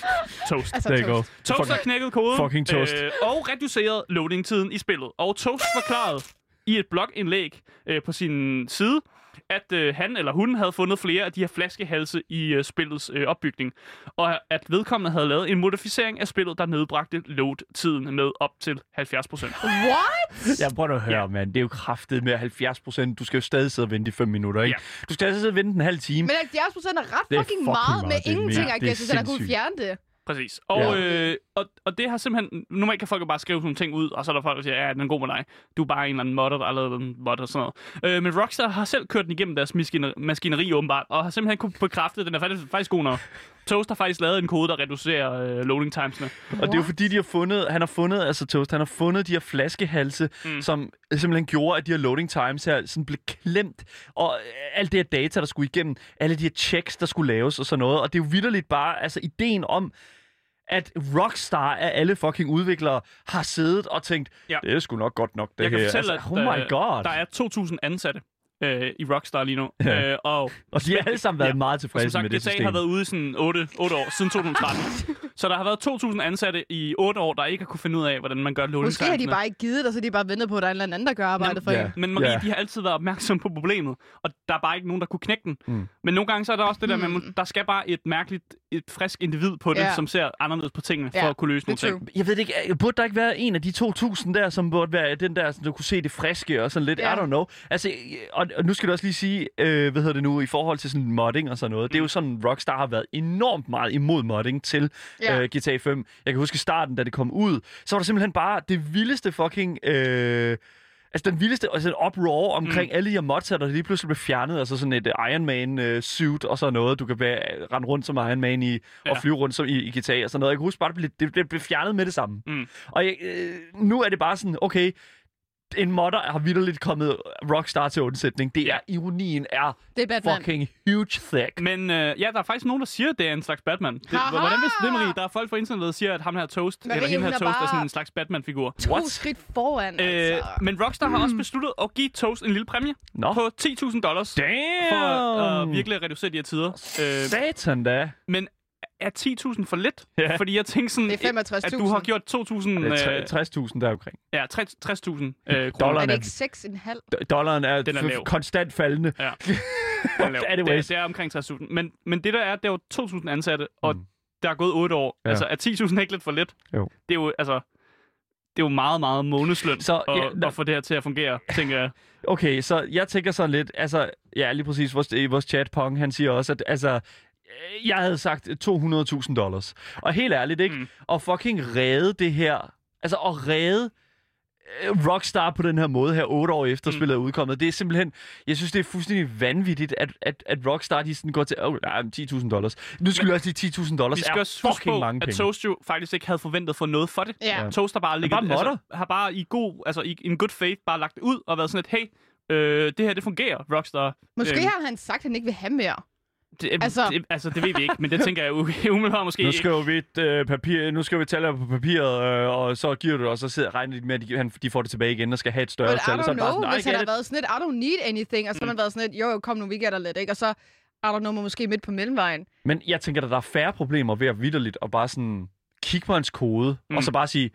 toast. 0.49 0.75
Altså, 0.75 0.89
There 0.89 1.01
you 1.03 1.09
go. 1.09 1.15
toast. 1.17 1.33
Toast 1.45 1.71
har 1.71 1.79
knækket 1.83 2.13
koden 2.13 2.37
fucking 2.37 2.67
toast. 2.67 2.95
Øh, 2.95 3.11
og 3.23 3.49
reduceret 3.49 4.05
loading-tiden 4.09 4.73
i 4.73 4.79
spillet. 4.79 5.11
Og 5.19 5.37
Toast 5.37 5.65
forklarede 5.77 6.21
i 6.67 6.79
et 6.79 6.87
blogindlæg 6.91 7.61
øh, 7.87 8.03
på 8.03 8.13
sin 8.13 8.69
side, 8.69 9.01
at 9.51 9.73
øh, 9.73 9.95
han 9.95 10.17
eller 10.17 10.33
hun 10.33 10.55
havde 10.55 10.73
fundet 10.73 10.99
flere 10.99 11.25
af 11.25 11.33
de 11.33 11.41
her 11.41 11.47
flaskehalse 11.49 12.23
i 12.29 12.47
øh, 12.55 12.65
spillets 12.65 13.11
øh, 13.15 13.27
opbygning, 13.27 13.73
og 14.17 14.35
at 14.53 14.61
vedkommende 14.69 15.11
havde 15.13 15.29
lavet 15.29 15.51
en 15.51 15.59
modificering 15.59 16.21
af 16.21 16.29
spillet, 16.29 16.59
der 16.59 16.67
nedbragte 16.67 17.23
load-tiden 17.27 18.15
med 18.17 18.31
op 18.41 18.51
til 18.61 18.81
70 18.95 19.29
procent. 19.29 19.53
What? 19.65 20.61
Jeg 20.61 20.71
prøver 20.77 20.95
at 20.95 21.01
høre, 21.01 21.21
Ja. 21.21 21.27
mand. 21.27 21.53
Det 21.55 21.61
er 21.61 21.63
jo 21.63 21.69
kraftet 21.69 22.25
med 22.25 22.37
70 22.37 22.81
procent. 22.81 23.19
Du 23.19 23.25
skal 23.25 23.37
jo 23.37 23.41
stadig 23.43 23.71
sidde 23.73 23.87
og 23.87 23.91
vente 23.91 24.09
i 24.09 24.13
5 24.13 24.29
minutter, 24.29 24.63
ikke? 24.63 24.77
Ja. 24.79 25.05
Du 25.09 25.15
skal 25.15 25.15
stadig 25.15 25.35
sidde 25.35 25.49
og 25.51 25.55
vente 25.55 25.75
en 25.75 25.81
halv 25.81 25.99
time. 25.99 26.27
Men 26.27 26.37
70 26.37 26.73
procent 26.75 26.99
er 26.99 27.03
ret 27.03 27.29
Det 27.31 27.37
er 27.37 27.43
fucking, 27.43 27.59
fucking 27.59 27.65
meget, 27.65 28.03
med 28.03 28.09
meget. 28.09 28.25
Det 28.25 28.33
er 28.33 28.37
ingenting, 28.37 28.71
er 28.71 28.79
guess, 28.79 29.01
hvis 29.01 29.11
han 29.11 29.17
har 29.19 29.25
kunnet 29.25 29.37
sindssygt. 29.39 29.57
fjerne 29.57 29.91
det. 29.91 29.99
Præcis. 30.29 30.61
Og, 30.69 30.81
Ja. 30.81 31.31
øh, 31.31 31.37
og, 31.55 31.65
og 31.85 31.99
det 31.99 32.11
har 32.11 32.17
simpelthen... 32.17 32.65
Normalt 32.71 32.99
kan 32.99 33.09
folk 33.09 33.21
jo 33.21 33.27
bare 33.27 33.39
skrive 33.39 33.57
sådan 33.57 33.65
nogle 33.65 33.77
ting 33.77 33.95
ud, 33.95 34.11
og 34.11 34.25
så 34.25 34.31
er 34.31 34.33
der 34.33 34.43
folk, 34.43 34.57
der 34.57 34.63
siger, 34.63 34.87
ja, 34.87 34.93
den 34.93 35.01
er 35.01 35.07
god 35.07 35.21
med 35.21 35.29
dig. 35.29 35.45
Du 35.77 35.83
er 35.83 35.87
bare 35.87 36.05
en 36.09 36.15
eller 36.15 36.21
anden 36.21 36.35
modder, 36.35 36.59
der 36.59 36.65
har 36.65 36.73
lavet 36.73 37.01
en 37.01 37.15
mod 37.19 37.41
og 37.41 37.49
sådan 37.49 37.71
noget. 38.05 38.17
Øh, 38.17 38.23
men 38.23 38.41
Rockstar 38.41 38.69
har 38.69 38.85
selv 38.85 39.07
kørt 39.07 39.25
den 39.25 39.33
igennem 39.33 39.57
deres 39.57 39.75
maskiner- 39.75 40.13
maskineri 40.17 40.73
åbenbart, 40.73 41.07
og 41.09 41.23
har 41.23 41.31
simpelthen 41.31 41.59
kunne 41.59 41.73
bekræfte, 41.81 42.21
at 42.21 42.27
den 42.27 42.35
er 42.35 42.39
faktisk, 42.39 42.63
faktisk 42.71 42.91
god 42.91 43.03
nok. 43.05 43.19
Toast 43.67 43.91
har 43.91 43.95
faktisk 43.95 44.21
lavet 44.21 44.39
en 44.39 44.47
kode, 44.47 44.69
der 44.69 44.79
reducerer 44.79 45.33
øh, 45.59 45.65
loading 45.65 45.93
timesene. 45.93 46.31
Og 46.51 46.67
det 46.67 46.75
er 46.75 46.79
jo 46.79 46.83
fordi, 46.83 47.09
de 47.09 47.15
har 47.17 47.23
fundet, 47.23 47.67
han 47.71 47.81
har 47.81 47.87
fundet, 47.87 48.21
altså 48.23 48.47
Toast, 48.47 48.71
han 48.71 48.81
har 48.81 48.85
fundet 48.85 49.27
de 49.27 49.33
her 49.33 49.41
flaskehalse, 49.41 50.29
mm. 50.45 50.51
Mm. 50.51 50.63
som 50.63 50.91
simpelthen 51.13 51.47
gjorde, 51.47 51.79
at 51.79 51.87
de 51.87 51.91
her 51.91 51.99
loading 51.99 52.31
times 52.31 52.65
her 52.65 52.87
sådan 52.87 53.05
blev 53.05 53.19
klemt. 53.27 53.85
Og 54.15 54.37
øh, 54.47 54.53
alt 54.81 54.93
det 54.93 54.99
her 54.99 55.05
data, 55.23 55.41
der 55.41 55.47
skulle 55.47 55.67
igennem, 55.75 55.97
alle 56.21 56.37
de 56.37 56.43
her 56.43 56.51
checks, 56.51 56.97
der 56.97 57.07
skulle 57.07 57.33
laves 57.35 57.59
og 57.59 57.67
sådan 57.67 57.79
noget. 57.81 58.01
Og 58.01 58.13
det 58.13 58.19
er 58.19 58.23
jo 58.25 58.29
vidderligt 58.31 58.69
bare, 58.69 59.03
altså 59.03 59.21
ideen 59.23 59.65
om, 59.69 59.93
at 60.71 60.93
Rockstar 61.17 61.75
af 61.75 61.91
alle 62.01 62.17
fucking 62.17 62.51
udviklere 62.51 63.01
har 63.29 63.43
siddet 63.43 63.87
og 63.87 64.03
tænkt, 64.03 64.29
ja. 64.49 64.59
Det 64.63 64.73
er 64.75 64.79
sgu 64.79 64.97
nok 64.97 65.15
godt 65.15 65.37
nok, 65.37 65.51
det 65.59 65.65
Jeg 65.65 65.71
kan 65.71 65.81
her. 65.81 65.87
fortælle, 65.87 66.13
altså, 66.13 66.33
at 66.33 66.33
oh 66.33 66.45
my 66.59 66.63
øh, 66.63 66.69
god. 66.69 67.05
der 67.05 67.11
er 67.11 67.25
2.000 67.73 67.77
ansatte 67.83 68.21
øh, 68.63 68.93
i 68.99 69.05
Rockstar 69.05 69.45
lige 69.45 69.57
nu. 69.57 69.69
Ja. 69.85 70.13
Øh, 70.13 70.19
og 70.25 70.51
Og 70.73 70.85
de 70.85 70.93
har 70.93 70.99
alle 71.07 71.19
sammen 71.19 71.39
været 71.39 71.49
Ja. 71.49 71.55
meget 71.55 71.81
tilfredse 71.81 72.11
sagt, 72.11 72.23
med 72.23 72.31
det 72.31 72.41
GTA 72.43 72.51
system. 72.51 72.65
har 72.65 72.73
været 72.73 72.85
ude 72.85 73.03
i 73.03 73.05
sådan 73.05 73.35
8, 73.39 73.69
8 73.79 73.97
år, 73.97 74.17
siden 74.19 74.31
2013. 74.31 74.83
så 75.37 75.49
der 75.49 75.57
har 75.57 75.65
været 75.65 75.79
2.000 76.15 76.21
ansatte 76.23 76.73
i 76.73 76.95
8 76.99 77.21
år, 77.21 77.35
der 77.35 77.45
ikke 77.45 77.65
har 77.65 77.67
kunne 77.67 77.81
finde 77.81 77.99
ud 77.99 78.05
af, 78.07 78.19
hvordan 78.19 78.37
man 78.37 78.55
gør 78.55 78.67
loading 78.67 78.85
Måske 78.87 79.05
har 79.05 79.17
de 79.17 79.27
bare 79.27 79.45
ikke 79.45 79.59
givet 79.59 79.85
det, 79.85 79.95
så 79.95 80.01
de 80.01 80.11
bare 80.11 80.29
ventet 80.29 80.49
på, 80.49 80.57
at 80.57 80.63
der 80.63 80.69
er 80.69 80.71
en 80.73 80.81
eller 80.81 80.95
anden, 80.97 81.07
der 81.07 81.15
gør 81.15 81.27
arbejdet 81.27 81.63
for 81.65 81.71
ja. 81.71 81.85
en. 81.87 81.93
Men 81.97 82.15
Marie, 82.15 82.31
Ja. 82.31 82.39
de 82.43 82.49
har 82.49 82.55
altid 82.55 82.83
været 82.83 82.95
opmærksomme 82.95 83.41
på 83.41 83.49
problemet, 83.55 83.97
og 84.23 84.31
der 84.49 84.55
er 84.55 84.59
bare 84.63 84.77
ikke 84.77 84.89
nogen, 84.89 85.01
der 85.01 85.07
kunne 85.07 85.21
knække 85.21 85.43
den. 85.45 85.57
Mm. 85.67 85.89
Men 86.05 86.15
nogle 86.15 86.27
gange 86.27 86.45
så 86.45 86.53
er 86.53 86.57
der 86.57 86.65
også 86.65 86.79
det 86.81 86.89
der 86.89 86.97
med, 86.97 87.07
Hmm. 87.07 87.17
at 87.17 87.37
der 87.37 87.45
skal 87.45 87.65
bare 87.67 87.91
et 87.91 88.01
mærkeligt, 88.07 88.45
et 88.73 88.83
frisk 88.89 89.23
individ 89.23 89.57
på 89.61 89.75
det, 89.75 89.81
Ja. 89.81 89.95
som 89.95 90.07
ser 90.07 90.31
anderledes 90.41 90.73
på 90.73 90.81
tingene, 90.81 91.11
for 91.11 91.19
Ja, 91.19 91.29
at 91.31 91.37
kunne 91.37 91.53
løse 91.55 91.67
nogle 91.67 91.77
det 91.77 91.89
ting. 91.89 92.09
Jeg 92.17 92.27
ved 92.27 92.37
det 92.37 92.41
ikke, 92.41 92.75
burde 92.79 92.95
der 92.97 93.05
ikke 93.05 93.17
være 93.17 93.39
en 93.39 93.55
af 93.55 93.63
de 93.63 93.73
2.000 93.85 94.33
der, 94.33 94.51
som 94.51 94.71
burde 94.71 94.93
være 94.93 95.15
den 95.15 95.37
der, 95.37 95.51
som 95.53 95.65
du 95.65 95.73
kunne 95.73 95.85
se 95.85 96.01
det 96.03 96.11
friske 96.11 96.63
og 96.65 96.71
sådan 96.71 96.87
lidt, 96.87 96.99
Ja. 96.99 97.15
I 97.15 97.19
don't 97.19 97.27
know. 97.27 97.45
Altså, 97.71 97.91
og, 98.33 98.47
og 98.57 98.65
nu 98.65 98.75
skal 98.75 98.87
du 98.87 98.93
også 98.93 99.05
lige 99.05 99.15
sige, 99.15 99.49
øh, 99.59 99.93
hvad 99.93 100.03
hedder 100.03 100.13
det 100.13 100.23
nu, 100.23 100.41
i 100.41 100.47
forhold 100.47 100.79
til 100.79 100.91
sådan 100.91 101.13
modding 101.13 101.51
og 101.51 101.59
sådan 101.59 101.71
noget. 101.71 101.93
Det 101.93 101.99
er 101.99 102.03
jo 102.03 102.09
sådan, 102.09 102.41
Rockstar 102.45 102.77
har 102.77 102.87
været 102.87 103.07
enormt 103.13 103.69
meget 103.69 103.93
imod 103.93 104.23
modding 104.23 104.63
til 104.65 104.91
Ja. 105.23 105.41
øh, 105.41 105.49
GTA 105.57 105.77
5. 105.77 106.05
Jeg 106.27 106.33
kan 106.35 106.39
huske 106.39 106.59
starten, 106.59 106.95
da 106.97 107.05
det 107.05 107.13
kom 107.13 107.31
ud, 107.33 107.61
så 107.87 107.97
var 107.97 107.99
der 108.01 108.05
simpelthen 108.05 108.33
bare 108.33 108.61
det 108.69 108.95
vildeste 108.95 109.33
fucking... 109.33 109.79
Øh, 109.85 110.57
Altså 111.15 111.31
den 111.31 111.41
vildeste 111.41 111.69
altså, 111.75 111.95
uproar 112.07 112.57
omkring 112.57 112.91
mm. 112.91 112.97
alle 112.97 113.11
de 113.11 113.15
her 113.15 113.21
mods, 113.21 113.49
der 113.49 113.67
lige 113.67 113.83
pludselig 113.83 114.09
blev 114.09 114.17
fjernet. 114.17 114.59
Altså 114.59 114.77
sådan 114.77 114.93
et 114.93 115.07
uh, 115.07 115.31
Iron 115.31 115.47
Man 115.47 115.79
uh, 115.79 116.01
suit 116.01 116.45
og 116.45 116.59
sådan 116.59 116.73
noget. 116.73 116.99
Du 116.99 117.07
kan 117.07 117.21
være, 117.21 117.41
rende 117.73 117.89
rundt 117.89 118.07
som 118.07 118.17
Iron 118.17 118.41
Man 118.41 118.63
i, 118.63 118.73
ja. 118.73 118.79
og 119.11 119.17
flyve 119.17 119.35
rundt 119.35 119.55
som 119.55 119.67
i, 119.67 119.73
i 119.73 119.91
GTA 119.91 120.25
og 120.25 120.31
sådan 120.31 120.41
noget. 120.41 120.51
Jeg 120.51 120.59
kan 120.59 120.65
huske 120.65 120.79
bare, 120.79 120.89
det 120.89 120.97
blev, 120.97 121.11
det 121.21 121.33
blev, 121.33 121.45
blev 121.49 121.61
fjernet 121.61 121.95
med 121.95 122.07
det 122.07 122.15
samme. 122.15 122.43
Mm. 122.47 122.67
Og 122.87 123.05
jeg, 123.05 123.17
øh, 123.21 123.55
nu 123.75 124.03
er 124.03 124.09
det 124.09 124.19
bare 124.19 124.37
sådan, 124.37 124.59
okay, 124.63 124.93
en 125.77 125.93
modder 125.93 126.19
har 126.21 126.39
vidderligt 126.39 126.81
kommet 126.81 127.17
Rockstar 127.55 127.89
til 127.89 128.03
undsætning. 128.03 128.55
Det 128.55 128.63
er, 128.73 128.79
ironien 128.89 129.47
er 129.53 129.77
Det 129.97 130.03
er 130.03 130.07
Batman. 130.07 130.37
fucking 130.37 130.69
huge 130.91 131.07
thick. 131.11 131.61
Men 131.61 131.91
øh, 131.91 132.21
ja, 132.21 132.29
der 132.33 132.39
er 132.39 132.43
faktisk 132.43 132.67
nogen, 132.67 132.81
der 132.81 132.87
siger, 132.87 133.11
at 133.11 133.19
det 133.19 133.29
er 133.29 133.33
en 133.33 133.43
slags 133.43 133.63
Batman. 133.63 133.95
Det, 133.95 134.11
hvordan 134.11 134.59
vidste 134.63 134.85
det, 134.85 134.93
Marie? 134.93 135.13
Der 135.17 135.23
er 135.25 135.29
folk 135.29 135.51
fra 135.51 135.57
internettet, 135.57 135.87
der 135.87 135.93
siger, 135.93 136.15
at 136.15 136.21
ham 136.21 136.37
her 136.37 136.47
Toast, 136.47 136.87
Marie, 136.87 136.97
eller 136.97 137.09
hende 137.11 137.25
her 137.27 137.33
er 137.35 137.39
Toast, 137.39 137.43
er 137.43 137.53
bare- 137.61 137.69
sådan 137.69 137.83
en 137.83 137.89
slags 137.89 138.11
Batman-figur. 138.11 138.75
To 138.81 138.93
What? 138.93 139.07
skridt 139.07 139.39
foran, 139.55 139.95
Øh, 140.01 140.07
altså. 140.07 140.45
men 140.61 140.83
Rockstar 140.83 141.09
har 141.09 141.19
også 141.23 141.37
besluttet 141.37 141.73
at 141.83 141.95
give 141.95 142.09
Toast 142.09 142.43
en 142.43 142.51
lille 142.51 142.67
præmie 142.67 142.95
Nå. 143.15 143.33
på 143.33 143.51
10.000 143.63 144.01
dollars. 144.01 144.35
Damn! 144.35 144.49
For 144.91 144.97
at 145.41 145.67
uh, 145.67 145.73
virkelig 145.73 146.03
reducere 146.03 146.31
de 146.31 146.37
her 146.37 146.43
tider. 146.43 146.69
Øh, 146.73 147.29
Satan 147.29 147.83
da. 147.83 148.11
men 148.29 148.49
er 149.01 149.11
10.000 149.59 149.65
for 149.65 149.77
lidt? 149.77 150.05
Ja. 150.19 150.37
Fordi 150.37 150.57
jeg 150.57 150.67
tænker 150.67 150.91
sådan, 150.91 151.11
Det 151.11 151.25
er 151.25 151.33
65.000. 151.33 151.67
at 151.67 151.73
du 151.73 151.87
har 151.89 152.01
gjort 152.01 152.35
2.000... 152.35 152.69
Det 152.69 152.85
Øh, 152.85 152.93
er 152.93 153.27
tre- 153.27 153.43
60.000 153.43 153.81
der 153.81 153.91
omkring. 153.91 154.19
ja, 154.33 154.47
60 154.51 154.75
60.000 154.87 155.13
øh, 155.47 155.55
Dollar. 155.55 155.71
kroner. 155.71 156.01
er 156.01 156.07
det 156.07 156.11
er- 156.11 156.43
ikke 156.43 156.77
6,5? 156.77 156.91
D- 157.15 157.25
Dollaren 157.25 157.65
er, 157.65 157.83
Den 157.83 157.97
er 157.97 158.03
lav. 158.03 158.25
konstant 158.25 158.73
faldende. 158.73 159.13
Ja. 159.19 159.31
Den 159.47 159.57
er 160.19 160.29
lav. 160.57 160.67
Det, 160.77 160.89
det 160.89 160.97
er 160.97 161.03
omkring 161.03 161.37
60.000. 161.37 161.67
Men, 161.71 161.93
men 162.07 162.21
det 162.25 162.33
der 162.35 162.41
er, 162.41 162.57
det 162.57 162.65
er 162.65 162.73
jo 162.73 162.79
2.000 162.95 163.29
ansatte, 163.31 163.69
og 163.83 163.97
Mm. 163.97 164.03
der 164.43 164.51
er 164.51 164.55
gået 164.55 164.73
8 164.75 164.95
år. 164.97 165.19
Ja. 165.25 165.31
Altså, 165.31 165.45
er 165.45 165.57
10.000 165.89 166.01
ikke 166.01 166.13
lidt 166.13 166.23
for 166.23 166.31
lidt? 166.31 166.55
Jo. 166.75 166.89
Det 167.09 167.15
er 167.15 167.21
jo, 167.21 167.33
altså... 167.39 167.61
Det 168.57 168.63
er 168.63 168.67
jo 168.67 168.75
meget, 168.75 169.01
meget 169.01 169.25
månedsløn 169.25 169.81
Så, 169.81 169.97
at, 170.09 170.17
ja, 170.17 170.29
nå- 170.35 170.47
at 170.47 170.55
få 170.55 170.65
det 170.65 170.75
her 170.75 170.81
til 170.81 170.95
at 170.95 171.03
fungere, 171.03 171.39
tænker 171.55 171.79
jeg. 171.79 171.91
Okay, 172.29 172.61
så 172.61 172.83
jeg 172.91 173.09
tænker 173.09 173.31
sådan 173.31 173.51
lidt, 173.51 173.71
altså, 173.75 174.11
ja, 174.37 174.53
lige 174.53 174.65
præcis, 174.65 174.95
vores, 174.95 175.13
i 175.13 175.27
vores 175.27 175.45
chat, 175.45 175.71
Pong, 175.71 175.99
han 175.99 176.13
siger 176.13 176.31
også, 176.31 176.53
at 176.53 176.63
altså, 176.67 177.01
jeg 177.85 177.97
havde 177.97 178.19
sagt 178.19 178.49
200.000 178.49 179.35
dollars. 179.35 179.75
Og 179.97 180.13
helt 180.13 180.35
ærligt, 180.35 180.61
ikke? 180.61 180.75
Mm. 180.75 180.89
Og 181.07 181.23
fucking 181.23 181.77
redde 181.77 182.13
det 182.13 182.33
her, 182.33 182.73
altså 183.03 183.17
at 183.17 183.49
redde 183.49 183.91
øh, 184.85 185.07
Rockstar 185.07 185.51
på 185.51 185.63
den 185.63 185.79
her 185.79 185.87
måde 185.87 186.15
her, 186.15 186.25
otte 186.25 186.55
år 186.55 186.67
efter 186.67 186.91
mm. 186.91 186.97
Spillet 186.97 187.15
er 187.15 187.19
udkommet. 187.19 187.61
Det 187.61 187.69
er 187.69 187.73
simpelthen, 187.73 188.13
jeg 188.47 188.57
synes, 188.57 188.73
det 188.73 188.79
er 188.81 188.85
fuldstændig 188.85 189.41
vanvittigt, 189.41 189.95
at, 189.99 190.13
at, 190.23 190.43
at 190.47 190.59
Rockstar, 190.67 191.03
de 191.03 191.15
sådan 191.15 191.33
går 191.33 191.45
til, 191.45 191.57
åh, 191.61 191.73
oh, 191.73 191.79
nej, 191.83 192.03
men 192.03 192.13
10.000 192.17 192.49
dollars. 192.49 192.77
Nu 193.01 193.11
skal 193.11 193.29
vi 193.29 193.33
også 193.33 193.47
lige 193.47 193.69
10.000 193.69 193.97
dollars. 193.97 194.17
Vi 194.19 194.23
skal 194.23 194.37
er 194.37 194.41
også 194.41 194.69
huske 194.69 194.77
fucking 194.79 194.95
på, 194.95 195.01
mange 195.01 195.19
at 195.23 195.27
penge. 195.27 195.37
Toast 195.37 195.65
jo 195.65 195.77
faktisk 195.87 196.15
ikke 196.15 196.27
havde 196.27 196.39
forventet 196.39 196.73
at 196.73 196.77
få 196.77 196.87
noget 196.87 197.11
for 197.11 197.25
det. 197.25 197.37
Ja. 197.43 197.65
Ja. 197.65 197.71
Toast 197.71 197.95
har 197.95 198.01
bare, 198.01 198.21
ligget, 198.21 198.31
bare 198.31 198.43
modder. 198.43 198.57
altså, 198.57 198.77
har 198.93 199.05
bare 199.05 199.35
i 199.35 199.47
god, 199.49 199.83
altså 199.87 200.03
i 200.03 200.17
en 200.21 200.39
good 200.39 200.49
faith, 200.51 200.81
bare 200.87 201.01
lagt 201.01 201.15
det 201.15 201.23
ud 201.23 201.41
og 201.47 201.59
været 201.59 201.71
sådan 201.71 201.79
et, 201.79 201.87
hey, 201.87 202.07
øh, 202.57 202.93
det 202.99 203.07
her, 203.07 203.15
det 203.15 203.23
fungerer, 203.23 203.59
Rockstar. 203.77 204.17
Måske 204.37 204.57
Øh, 204.57 204.63
har 204.63 204.87
han 204.87 204.97
sagt, 204.97 205.17
at 205.17 205.23
han 205.23 205.35
ikke 205.35 205.45
vil 205.45 205.55
have 205.55 205.73
mere. 205.73 205.97
Det, 206.61 206.69
altså- 206.73 206.85
altså, 207.03 207.09
det, 207.19 207.25
altså, 207.31 207.51
det 207.51 207.63
ved 207.63 207.75
vi 207.77 207.83
ikke, 207.83 207.95
men 207.99 208.11
det 208.11 208.21
tænker 208.21 208.43
jeg 208.43 208.53
umiddelbart 208.93 209.25
måske 209.27 209.43
Nu 209.43 209.53
skriver 209.53 209.83
vi 209.83 209.99
et 209.99 210.19
øh, 210.19 210.47
papir, 210.47 210.91
nu 210.91 211.03
skriver 211.03 211.19
vi 211.19 211.25
taler 211.27 211.53
på 211.57 211.67
papiret, 211.71 212.23
øh, 212.45 212.49
og 212.59 212.77
så 212.77 212.95
giver 212.95 213.17
du 213.17 213.23
det, 213.23 213.31
og 213.31 213.39
så 213.39 213.49
sidder, 213.49 213.75
regner 213.75 214.01
de 214.01 214.07
med, 214.07 214.15
at 214.15 214.29
de, 214.29 214.37
han, 214.37 214.49
de 214.63 214.71
får 214.71 214.83
det 214.83 214.91
tilbage 214.91 215.13
igen 215.13 215.33
og 215.33 215.39
skal 215.39 215.53
have 215.53 215.63
et 215.63 215.71
større 215.71 215.89
But 215.93 215.97
I 215.97 216.11
tal. 216.11 216.19
don't 216.19 216.23
så 216.25 216.33
know, 216.33 216.47
sådan, 216.47 216.73
hvis 216.75 216.85
han 216.85 216.93
"Nej, 216.95 216.99
har 216.99 216.99
get 216.99 217.03
it." 217.03 217.09
været 217.09 217.27
sådan 217.27 217.37
lidt, 217.37 217.45
I 217.45 217.63
don't 217.63 217.75
need 217.87 217.99
anything, 218.09 218.49
og 218.49 218.55
så 218.55 218.61
har 218.61 218.67
man 218.67 218.79
været 218.79 218.93
sådan 218.93 219.11
lidt, 219.11 219.21
jo, 219.21 219.29
jo, 219.31 219.39
kom 219.39 219.57
nu, 219.57 219.67
vi 219.67 219.79
gætter 219.79 219.99
lidt, 219.99 220.17
ikke? 220.17 220.33
Og 220.33 220.37
så, 220.37 220.49
I 221.05 221.07
don't 221.07 221.19
know, 221.19 221.33
måske 221.33 221.67
midt 221.67 221.83
på 221.83 221.91
mellemvejen. 221.91 222.47
Men 222.65 222.83
jeg 222.87 223.01
tænker, 223.01 223.23
at 223.23 223.31
der 223.31 223.37
er 223.37 223.41
færre 223.41 223.73
problemer 223.73 224.15
ved 224.15 224.27
at 224.27 224.41
vidderligt 224.41 224.79
og 224.81 224.91
bare 224.91 225.09
sådan 225.09 225.49
kigge 225.83 226.07
på 226.07 226.15
hans 226.15 226.31
kode, 226.31 226.71
mm. 226.71 226.77
Mm. 226.91 226.97
og 226.97 227.03
så 227.05 227.13
bare 227.13 227.27
sige, 227.27 227.51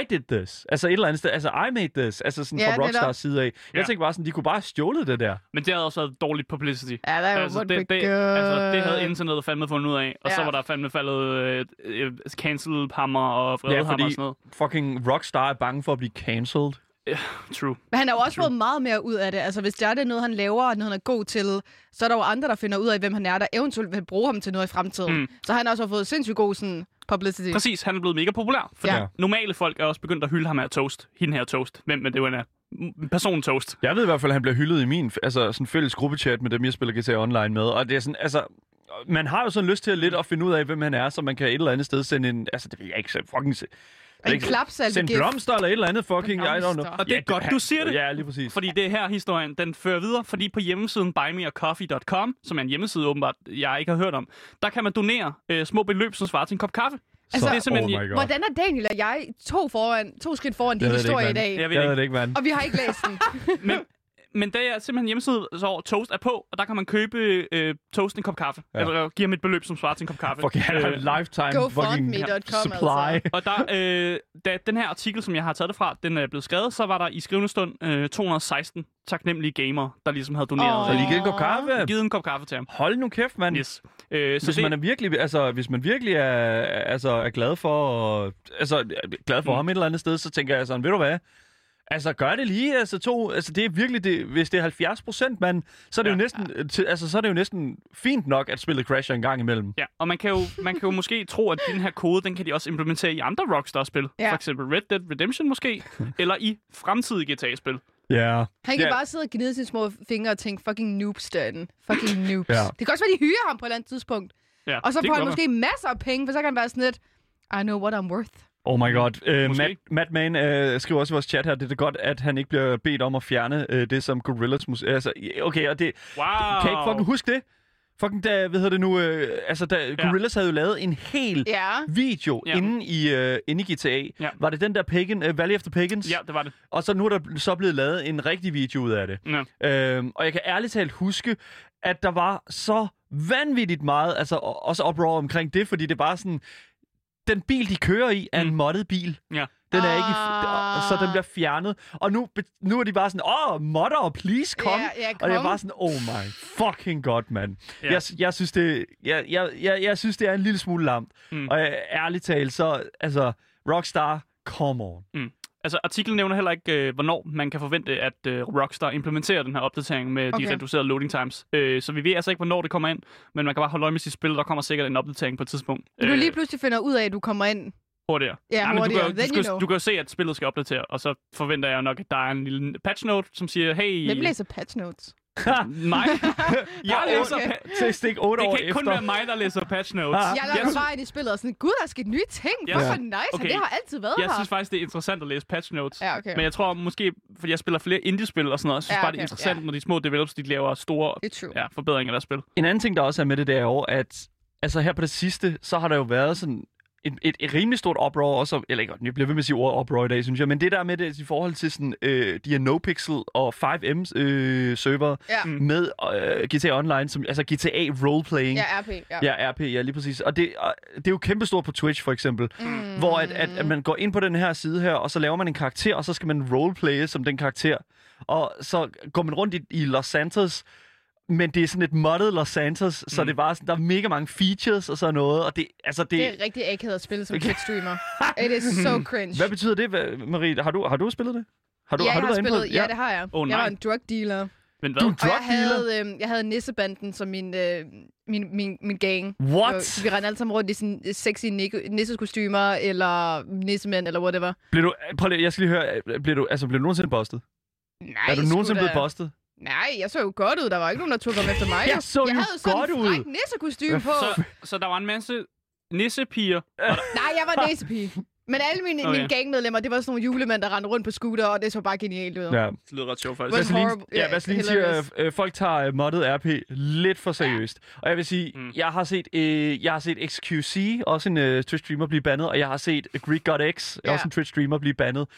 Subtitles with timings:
[0.00, 0.66] I did this.
[0.68, 1.30] Altså et eller andet sted.
[1.30, 2.20] Altså, I made this.
[2.20, 3.44] Altså sådan Ja, fra Rockstars side af.
[3.44, 3.82] Jeg Ja.
[3.86, 5.36] tænker bare sådan, de kunne bare have stjålet det der.
[5.54, 6.92] Men det havde også været dårligt publicity.
[6.92, 10.16] Ja, er jo Altså det, det, altså, det havde internettet fandme fundet ud af.
[10.24, 10.44] Og så Ja.
[10.44, 14.36] var der fandme faldet øh, øh, cancel-hammer og vredehammer fordi- og sådan noget.
[14.52, 16.72] Fucking Rockstar er bange for at blive cancelled.
[17.54, 17.76] True.
[17.90, 19.38] Men han har jo også fået meget mere ud af det.
[19.38, 21.60] Altså, hvis det er det noget, han laver, og noget, han er god til,
[21.92, 24.04] så er der jo andre, der finder ud af, hvem han er, der eventuelt vil
[24.04, 25.12] bruge ham til noget i fremtiden.
[25.14, 25.18] Mm.
[25.20, 25.28] Mm.
[25.46, 27.52] Så han har også fået sindssygt god sådan, publicity.
[27.52, 28.72] Præcis, han er blevet mega populær.
[28.76, 29.06] Fordi Ja.
[29.18, 31.08] normale folk er også begyndt at hylde ham her Toast.
[31.20, 31.82] Hende her Toast.
[31.84, 33.78] Hvem men det var en person Toast.
[33.82, 36.42] Jeg ved i hvert fald, at han bliver hyldet i min altså, sådan fælles gruppechat
[36.42, 37.62] med dem, jeg spiller GTA Online med.
[37.62, 38.44] Og det er sådan, altså...
[39.08, 41.08] Man har jo sådan lyst til at lidt at finde ud af, hvem han er,
[41.08, 42.46] så man kan et eller andet sted sende en...
[42.52, 43.56] Altså, det vil jeg ikke så fucking...
[44.26, 46.42] En ikke- klapsalve Send blomster eller et eller andet fucking...
[46.42, 46.84] I don't know.
[46.98, 47.94] Og det er godt, du siger det.
[47.94, 48.52] Ja, lige præcis.
[48.52, 52.68] Fordi det er her historien, den fører videre, fordi på hjemmesiden buymeacoffee.com, som er en
[52.68, 54.28] hjemmeside åbenbart, jeg ikke har hørt om,
[54.62, 56.98] der kan man donere øh, små beløb, som svarer til en kop kaffe.
[57.32, 58.16] Altså, det er simpelthen- oh my God.
[58.16, 61.28] Hvordan er Daniel og jeg to, foran, to skridt foran din Jeg det historie i
[61.28, 61.56] ikke, dag?
[61.60, 61.88] Jeg ved Jeg ikke.
[61.90, 62.36] ved det ikke, mand.
[62.36, 63.18] Og vi har ikke læst den.
[63.68, 63.78] Men,
[64.34, 67.18] men det er simpelthen en hjemmeside, så Toast er på, og der kan man købe
[67.52, 68.62] øh, Toast en kop kaffe.
[68.74, 68.80] Ja.
[68.80, 70.58] Eller give ham et beløb, som svarer til en kop kaffe.
[70.60, 73.12] Han har Øh, lifetime fucking GoFundMe.com, supply.
[73.14, 73.30] altså.
[73.36, 76.26] Og der, øh, da den her artikel, som jeg har taget det fra, den er
[76.26, 80.46] blevet skrevet, så var der i skrivende stund øh, 216 taknemmelige gamere, der ligesom havde
[80.46, 80.80] doneret.
[80.80, 80.86] Åh.
[80.86, 81.86] Så lige givet en kop kaffe.
[81.86, 82.66] givet en kop kaffe til ham.
[82.70, 83.56] Hold nu kæft, mand.
[83.56, 83.82] Yes.
[84.10, 87.56] Øh, så Hvis det, man er virkelig, altså, hvis man virkelig er, altså, er glad
[87.56, 88.82] for, og, altså, er
[89.26, 89.56] glad for Mm.
[89.56, 91.18] ham et eller andet sted, så tænker jeg sådan, ved du hvad?
[91.92, 92.78] Altså, gør det lige.
[92.78, 96.02] Altså, to, altså, det er virkelig, det, hvis det er 70 procent, mand, så er
[96.02, 96.14] det, ja.
[96.14, 96.16] Ja.
[96.16, 99.22] jo næsten, til, altså, så er det jo næsten fint nok, at spillet crasher en
[99.22, 99.74] gang imellem.
[99.78, 102.34] Ja, og man kan, jo, man kan jo måske tro, at den her kode, den
[102.36, 104.08] kan de også implementere i andre Rockstar-spil.
[104.18, 104.30] Ja.
[104.30, 105.82] For eksempel Red Dead Redemption måske,
[106.18, 107.78] eller i fremtidige GTA-spil.
[108.10, 108.44] Ja.
[108.64, 108.90] Han kan Ja.
[108.92, 111.66] bare sidde og gnide sine små fingre og tænke, fucking noobs derinde.
[111.90, 112.48] Fucking noobs.
[112.48, 112.54] Ja.
[112.78, 114.32] Det kan også være, de hyrer ham på et eller andet tidspunkt.
[114.66, 116.82] Ja, Og så får han måske masser af penge, for så kan han være sådan
[116.82, 116.98] lidt,
[117.60, 118.30] I know what I'm worth.
[118.64, 119.10] Oh my god.
[119.44, 119.62] Uh, Måske.
[119.90, 122.38] Matt, Matt Mann uh, skriver også i vores chat her, det er godt, at han
[122.38, 124.88] ikke bliver bedt om at fjerne uh, det som Gorillaz musik.
[124.88, 125.12] Altså,
[125.42, 126.24] okay, og det, Wow.
[126.62, 127.42] kan jeg ikke fucking huske det?
[128.00, 130.08] Fucking da, hvad hedder det nu, uh, altså da ja.
[130.08, 131.70] Gorillaz havde jo lavet en hel Ja.
[131.88, 132.56] video ja.
[132.56, 134.02] Inde, i, uh, inde i GTA.
[134.24, 134.28] Ja.
[134.38, 136.10] Var det den der Pagan, uh, Valley of the Pagans?
[136.10, 136.52] Ja, det var det.
[136.70, 139.18] Og så nu er der så blevet lavet en rigtig video ud af det.
[139.62, 139.68] Ja.
[139.96, 141.36] Øhm, og jeg kan ærligt talt huske,
[141.82, 146.40] at der var så vanvittigt meget, altså også uproar omkring det, fordi det var sådan,
[147.28, 148.56] den bil, de kører i, er en Mm.
[148.56, 149.18] moddet bil.
[149.34, 149.46] Ja.
[149.72, 150.82] Den er ikke, i Ah.
[150.88, 151.76] så den bliver fjernet.
[151.92, 152.28] Og nu,
[152.62, 154.76] nu er de bare sådan, åh, oh, modder, please come.
[154.82, 155.44] Ja, ja, Og det er kom.
[155.46, 157.56] bare sådan, oh my fucking god, mand.
[157.82, 157.92] Ja.
[157.92, 161.10] Jeg, jeg, synes, det, jeg, jeg, jeg, jeg synes, det er en lille smule lamt.
[161.32, 161.48] Mm.
[161.48, 163.32] Og jeg, ærligt talt, så, altså,
[163.68, 165.04] Rockstar, come on.
[165.64, 169.54] Altså, artiklen nævner heller ikke, øh, hvornår man kan forvente, at øh, Rockstar implementerer den
[169.54, 170.46] her opdatering med Okay.
[170.46, 171.46] de reducerede loading times.
[171.52, 172.98] Øh, så vi ved altså ikke, hvornår det kommer ind,
[173.34, 174.30] men man kan bare holde øje med sit spil.
[174.30, 175.88] Der kommer sikkert en opdatering på et tidspunkt.
[176.00, 177.72] Når du lige pludselig finder ud af, at du kommer ind.
[178.08, 178.36] hurtigere.
[178.52, 179.02] Ja, men du, hurtigere.
[179.02, 179.58] kan, jo- du, Then you skal, know.
[179.60, 182.16] du kan jo se, at spillet skal opdatere, og så forventer jeg nok, at der
[182.16, 184.06] er en lille patch note, som siger, hey...
[184.06, 185.14] Hvem læser patch notes?
[185.94, 186.06] mig.
[186.84, 187.18] jeg Okay.
[187.18, 188.92] læser pa- Til stik 8 det år kan ikke kun efter.
[188.92, 190.16] være mig, der læser patch notes.
[190.24, 190.36] Ah.
[190.36, 192.54] Jeg jeg, lader bare ind i spillet og sådan, gud, der er sket nye ting.
[192.68, 192.76] Ja.
[192.76, 193.16] Fuck, hvor nice.
[193.32, 193.44] Okay.
[193.44, 193.48] Okay.
[193.48, 194.34] Det har altid været jeg her.
[194.34, 196.00] synes faktisk, det er interessant at læse patch notes.
[196.00, 196.34] Ja, okay.
[196.36, 199.02] Men jeg tror måske, fordi jeg spiller flere indie-spil og sådan noget, jeg synes Ja,
[199.02, 199.24] bare, det er okay.
[199.24, 199.64] interessant, Ja.
[199.64, 202.38] når de små developers, de laver store Det ja, forbedringer af deres spil.
[202.56, 204.28] En anden ting, der også er med det, det er jo, at
[204.62, 206.64] altså her på det sidste, så har der jo været sådan
[207.04, 209.56] et, et, et rimelig stort uproar også, eller ikke, jeg bliver ved med at sige
[209.56, 211.94] ordet uproar i dag, synes jeg, men det der med det i forhold til sådan,
[212.02, 215.34] øh, de her NoPixel og 5M øh, server Ja.
[215.44, 215.50] Mm.
[215.50, 218.56] med øh, GTA Online, som, altså GTA roleplaying.
[218.58, 218.88] Ja, RP.
[219.10, 219.18] Ja.
[219.22, 220.20] Ja, RP, ja, lige præcis.
[220.20, 222.48] Og det, og det er jo kæmpestort på Twitch, for eksempel.
[222.60, 222.98] Mm.
[222.98, 225.36] Hvor at, at, at man går ind på den her side her, og så laver
[225.36, 227.76] man en karakter, og så skal man roleplaye som den karakter.
[228.20, 230.64] Og så går man rundt i, i Los Santos,
[231.30, 233.08] men det er sådan et moddet Los Santos, mm.
[233.08, 235.66] så det er bare sådan, der er mega mange features og sådan noget, og det,
[235.84, 236.10] altså det...
[236.10, 237.96] Det er rigtig akavet at spille som Twitch-streamer.
[238.44, 239.36] It is so cringe.
[239.36, 239.90] Hvad betyder det,
[240.28, 240.62] Marie?
[240.62, 241.44] Har du, har du spillet det?
[241.88, 243.28] Har du, ja, har jeg du har været inde spillet, på ja, det har jeg.
[243.34, 243.56] Jeg nej.
[243.60, 244.48] var en drug dealer.
[244.82, 245.08] Men Du hvad?
[245.08, 245.90] er Og jeg drug dealer?
[245.98, 247.84] havde, øh, jeg havde Nissebanden som min, øh,
[248.28, 249.36] min, min, min gang.
[249.42, 249.84] What?
[249.84, 254.52] Så vi rendte alle sammen rundt i sådan sexy nik- nissekostymer, eller nissemænd, eller whatever.
[254.70, 257.40] Bliver du, prøv lige, jeg skal lige høre, bliver du, altså, bliver du nogensinde bustet?
[258.02, 258.84] Nej, er du nogensinde da.
[258.86, 259.30] blevet bustet?
[259.60, 260.70] Nej, jeg så jo godt ud.
[260.70, 261.84] Der var ikke nogen, der tog om efter mig.
[261.94, 263.24] Jeg så jeg jo havde sådan godt en ud.
[263.24, 264.10] nissekostyme på.
[264.20, 265.44] Så, så der var en masse
[265.92, 266.60] nissepiger.
[267.20, 268.12] Nej, jeg var nissepige.
[268.50, 269.18] Men alle mine, okay.
[269.18, 271.80] Mine gangmedlemmer, det var sådan nogle julemænd, der rendte rundt på scooter, og det så
[271.80, 272.42] bare genialt ud.
[272.44, 272.66] Ja.
[272.66, 273.58] Det lyder ret sjovt, faktisk.
[273.58, 274.06] Vaseline, horrible.
[274.12, 277.78] ja, Ja, Vaseline siger, øh, folk tager øh, moddet RP lidt for seriøst.
[278.02, 278.70] Og jeg vil sige, mm.
[278.76, 282.58] Jeg har set øh, jeg har set XQC, også en øh, Twitch-streamer, blive bandet, og
[282.58, 284.12] jeg har set Greek God X, Ja.
[284.12, 285.28] også en Twitch-streamer, blive bandet.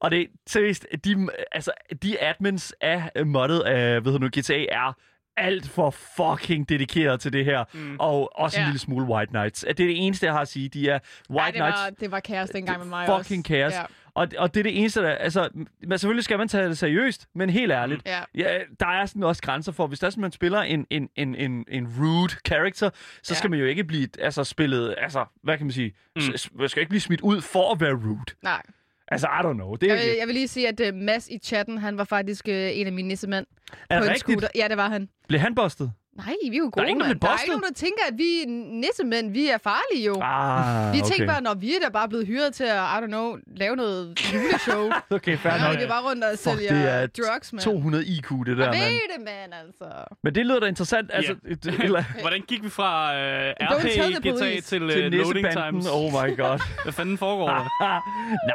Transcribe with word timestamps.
Og 0.00 0.10
det 0.10 0.26
seriøst, 0.46 0.86
de, 1.04 1.28
altså, 1.52 1.70
de 2.02 2.22
admins 2.22 2.74
af 2.80 3.10
øh, 3.16 3.26
moddet 3.26 3.60
af 3.60 4.00
hvad 4.00 4.12
hedder 4.12 4.18
nu, 4.18 4.28
GTA 4.40 4.64
er 4.76 4.96
alt 5.36 5.68
for 5.68 5.90
fucking 5.90 6.68
dedikeret 6.68 7.20
til 7.20 7.32
det 7.32 7.44
her. 7.44 7.64
Mm. 7.74 7.96
Og 7.98 8.38
også 8.38 8.58
en 8.58 8.62
Ja. 8.62 8.66
lille 8.68 8.78
smule 8.78 9.06
White 9.06 9.30
Knights. 9.30 9.60
Det 9.60 9.70
er 9.70 9.74
det 9.74 10.06
eneste, 10.06 10.26
jeg 10.26 10.34
har 10.34 10.40
at 10.40 10.48
sige. 10.48 10.68
De 10.68 10.88
er 10.88 10.98
White 11.30 11.40
Ej, 11.40 11.46
det, 11.46 11.54
Knights. 11.54 11.82
var, 11.82 11.90
det 12.00 12.10
var 12.10 12.20
kaos 12.20 12.50
dengang 12.50 12.78
med 12.78 12.86
mig 12.86 13.06
fucking 13.06 13.40
også. 13.40 13.48
kaos. 13.48 13.72
Ja. 13.72 13.82
Og, 14.14 14.28
og 14.38 14.54
det 14.54 14.60
er 14.60 14.64
det 14.64 14.78
eneste, 14.80 15.00
der... 15.02 15.10
Altså, 15.10 15.48
men 15.88 15.98
selvfølgelig 15.98 16.24
skal 16.24 16.38
man 16.38 16.48
tage 16.48 16.68
det 16.68 16.78
seriøst, 16.78 17.26
men 17.34 17.50
helt 17.50 17.72
ærligt. 17.72 18.02
Ja. 18.06 18.20
Ja, 18.34 18.58
der 18.80 18.86
er 18.86 19.06
sådan 19.06 19.22
også 19.22 19.42
grænser 19.42 19.72
for, 19.72 19.86
hvis 19.86 19.98
der 19.98 20.06
er 20.06 20.20
man 20.20 20.32
spiller 20.32 20.58
en, 20.60 20.86
en, 20.90 21.08
en, 21.16 21.34
en, 21.34 21.64
en 21.68 21.88
rude 22.00 22.32
character, 22.46 22.90
så 23.22 23.32
Ja. 23.34 23.38
skal 23.38 23.50
man 23.50 23.58
jo 23.58 23.64
ikke 23.66 23.84
blive 23.84 24.08
altså, 24.18 24.44
spillet... 24.44 24.94
Altså, 24.98 25.24
hvad 25.42 25.56
kan 25.58 25.66
man 25.66 25.72
sige? 25.72 25.92
Mm. 26.16 26.22
Mm. 26.52 26.58
Man 26.58 26.68
skal 26.68 26.80
ikke 26.80 26.90
blive 26.90 27.00
smidt 27.00 27.20
ud 27.20 27.40
for 27.40 27.72
at 27.72 27.80
være 27.80 27.92
rude. 27.94 28.20
Nej. 28.42 28.62
Altså, 29.10 29.26
I 29.26 29.40
don't 29.46 29.52
know. 29.52 29.74
Det 29.74 29.90
er, 29.90 29.94
Jeg 29.94 30.04
vil, 30.06 30.14
jeg 30.18 30.26
vil 30.26 30.34
lige 30.34 30.48
sige, 30.48 30.68
at 30.68 30.80
uh, 30.80 30.94
Mads 30.94 31.28
i 31.28 31.38
chatten, 31.38 31.78
han 31.78 31.98
var 31.98 32.04
faktisk 32.04 32.44
uh, 32.48 32.54
en 32.54 32.86
af 32.86 32.92
mine 32.92 33.08
nissemænd 33.08 33.46
er 33.90 33.98
på 33.98 34.04
det 34.04 34.10
rigtigt? 34.10 34.20
scooter. 34.20 34.48
Ja, 34.54 34.68
det 34.68 34.76
var 34.76 34.88
han. 34.88 35.08
Blev 35.28 35.40
han 35.40 35.54
bustet? 35.54 35.92
Nej, 36.16 36.34
vi 36.50 36.56
er 36.56 36.58
jo 36.58 36.70
gode, 36.72 36.86
der 36.86 36.94
mand. 36.94 37.02
blev 37.04 37.20
Der 37.20 37.28
er 37.28 37.32
bustet? 37.32 37.44
ikke 37.44 37.50
nogen, 37.50 37.62
der 37.62 37.72
tænker, 37.86 38.02
at 38.10 38.14
vi 38.18 38.44
nissemænd, 38.82 39.32
vi 39.32 39.46
er 39.48 39.58
farlige 39.58 40.06
jo. 40.06 40.14
Ah, 40.22 40.92
vi 40.94 41.00
okay. 41.00 41.10
tænker 41.10 41.26
bare, 41.32 41.42
når 41.42 41.54
vi 41.54 41.68
er 41.74 41.80
da 41.84 41.88
bare 41.90 42.08
blevet 42.08 42.26
hyret 42.26 42.54
til 42.54 42.64
at, 42.64 42.76
I 42.94 42.96
don't 43.02 43.06
know, 43.06 43.36
lave 43.56 43.76
noget 43.76 44.18
juleshow. 44.32 44.90
Okay, 45.18 45.36
fair 45.38 45.52
nok. 45.72 45.80
vi 45.82 45.86
bare 45.88 46.02
rundt 46.08 46.24
og 46.24 46.30
Fuck, 46.30 46.40
sælger 46.58 46.74
det 46.74 46.92
er 46.92 47.06
drugs, 47.06 47.52
mand. 47.52 47.62
200 47.62 48.04
IQ, 48.06 48.28
det 48.30 48.56
der, 48.56 48.64
Jeg 48.64 48.72
mand. 48.72 48.84
ved 48.84 49.00
det, 49.16 49.20
mand, 49.24 49.52
altså. 49.64 49.84
Men 50.22 50.34
det 50.34 50.46
lyder 50.46 50.60
da 50.60 50.66
interessant. 50.66 51.10
Altså, 51.14 51.34
et, 51.48 51.66
eller, 51.84 52.02
Hvordan 52.20 52.40
gik 52.48 52.62
vi 52.64 52.68
fra 52.68 53.16
øh, 53.18 53.50
Don't 53.62 53.82
tell 53.82 54.16
RP 54.16 54.22
the 54.22 54.30
GTA 54.30 54.38
police. 54.38 54.60
til, 54.60 54.82
øh, 54.82 54.90
til 54.92 55.00
loading 55.02 55.14
nissebanden. 55.16 55.72
times? 55.72 55.86
Oh 55.92 56.12
my 56.12 56.36
god. 56.36 56.58
Hvad 56.84 56.92
fanden 56.92 57.18
foregår 57.18 57.48
der? 57.48 57.68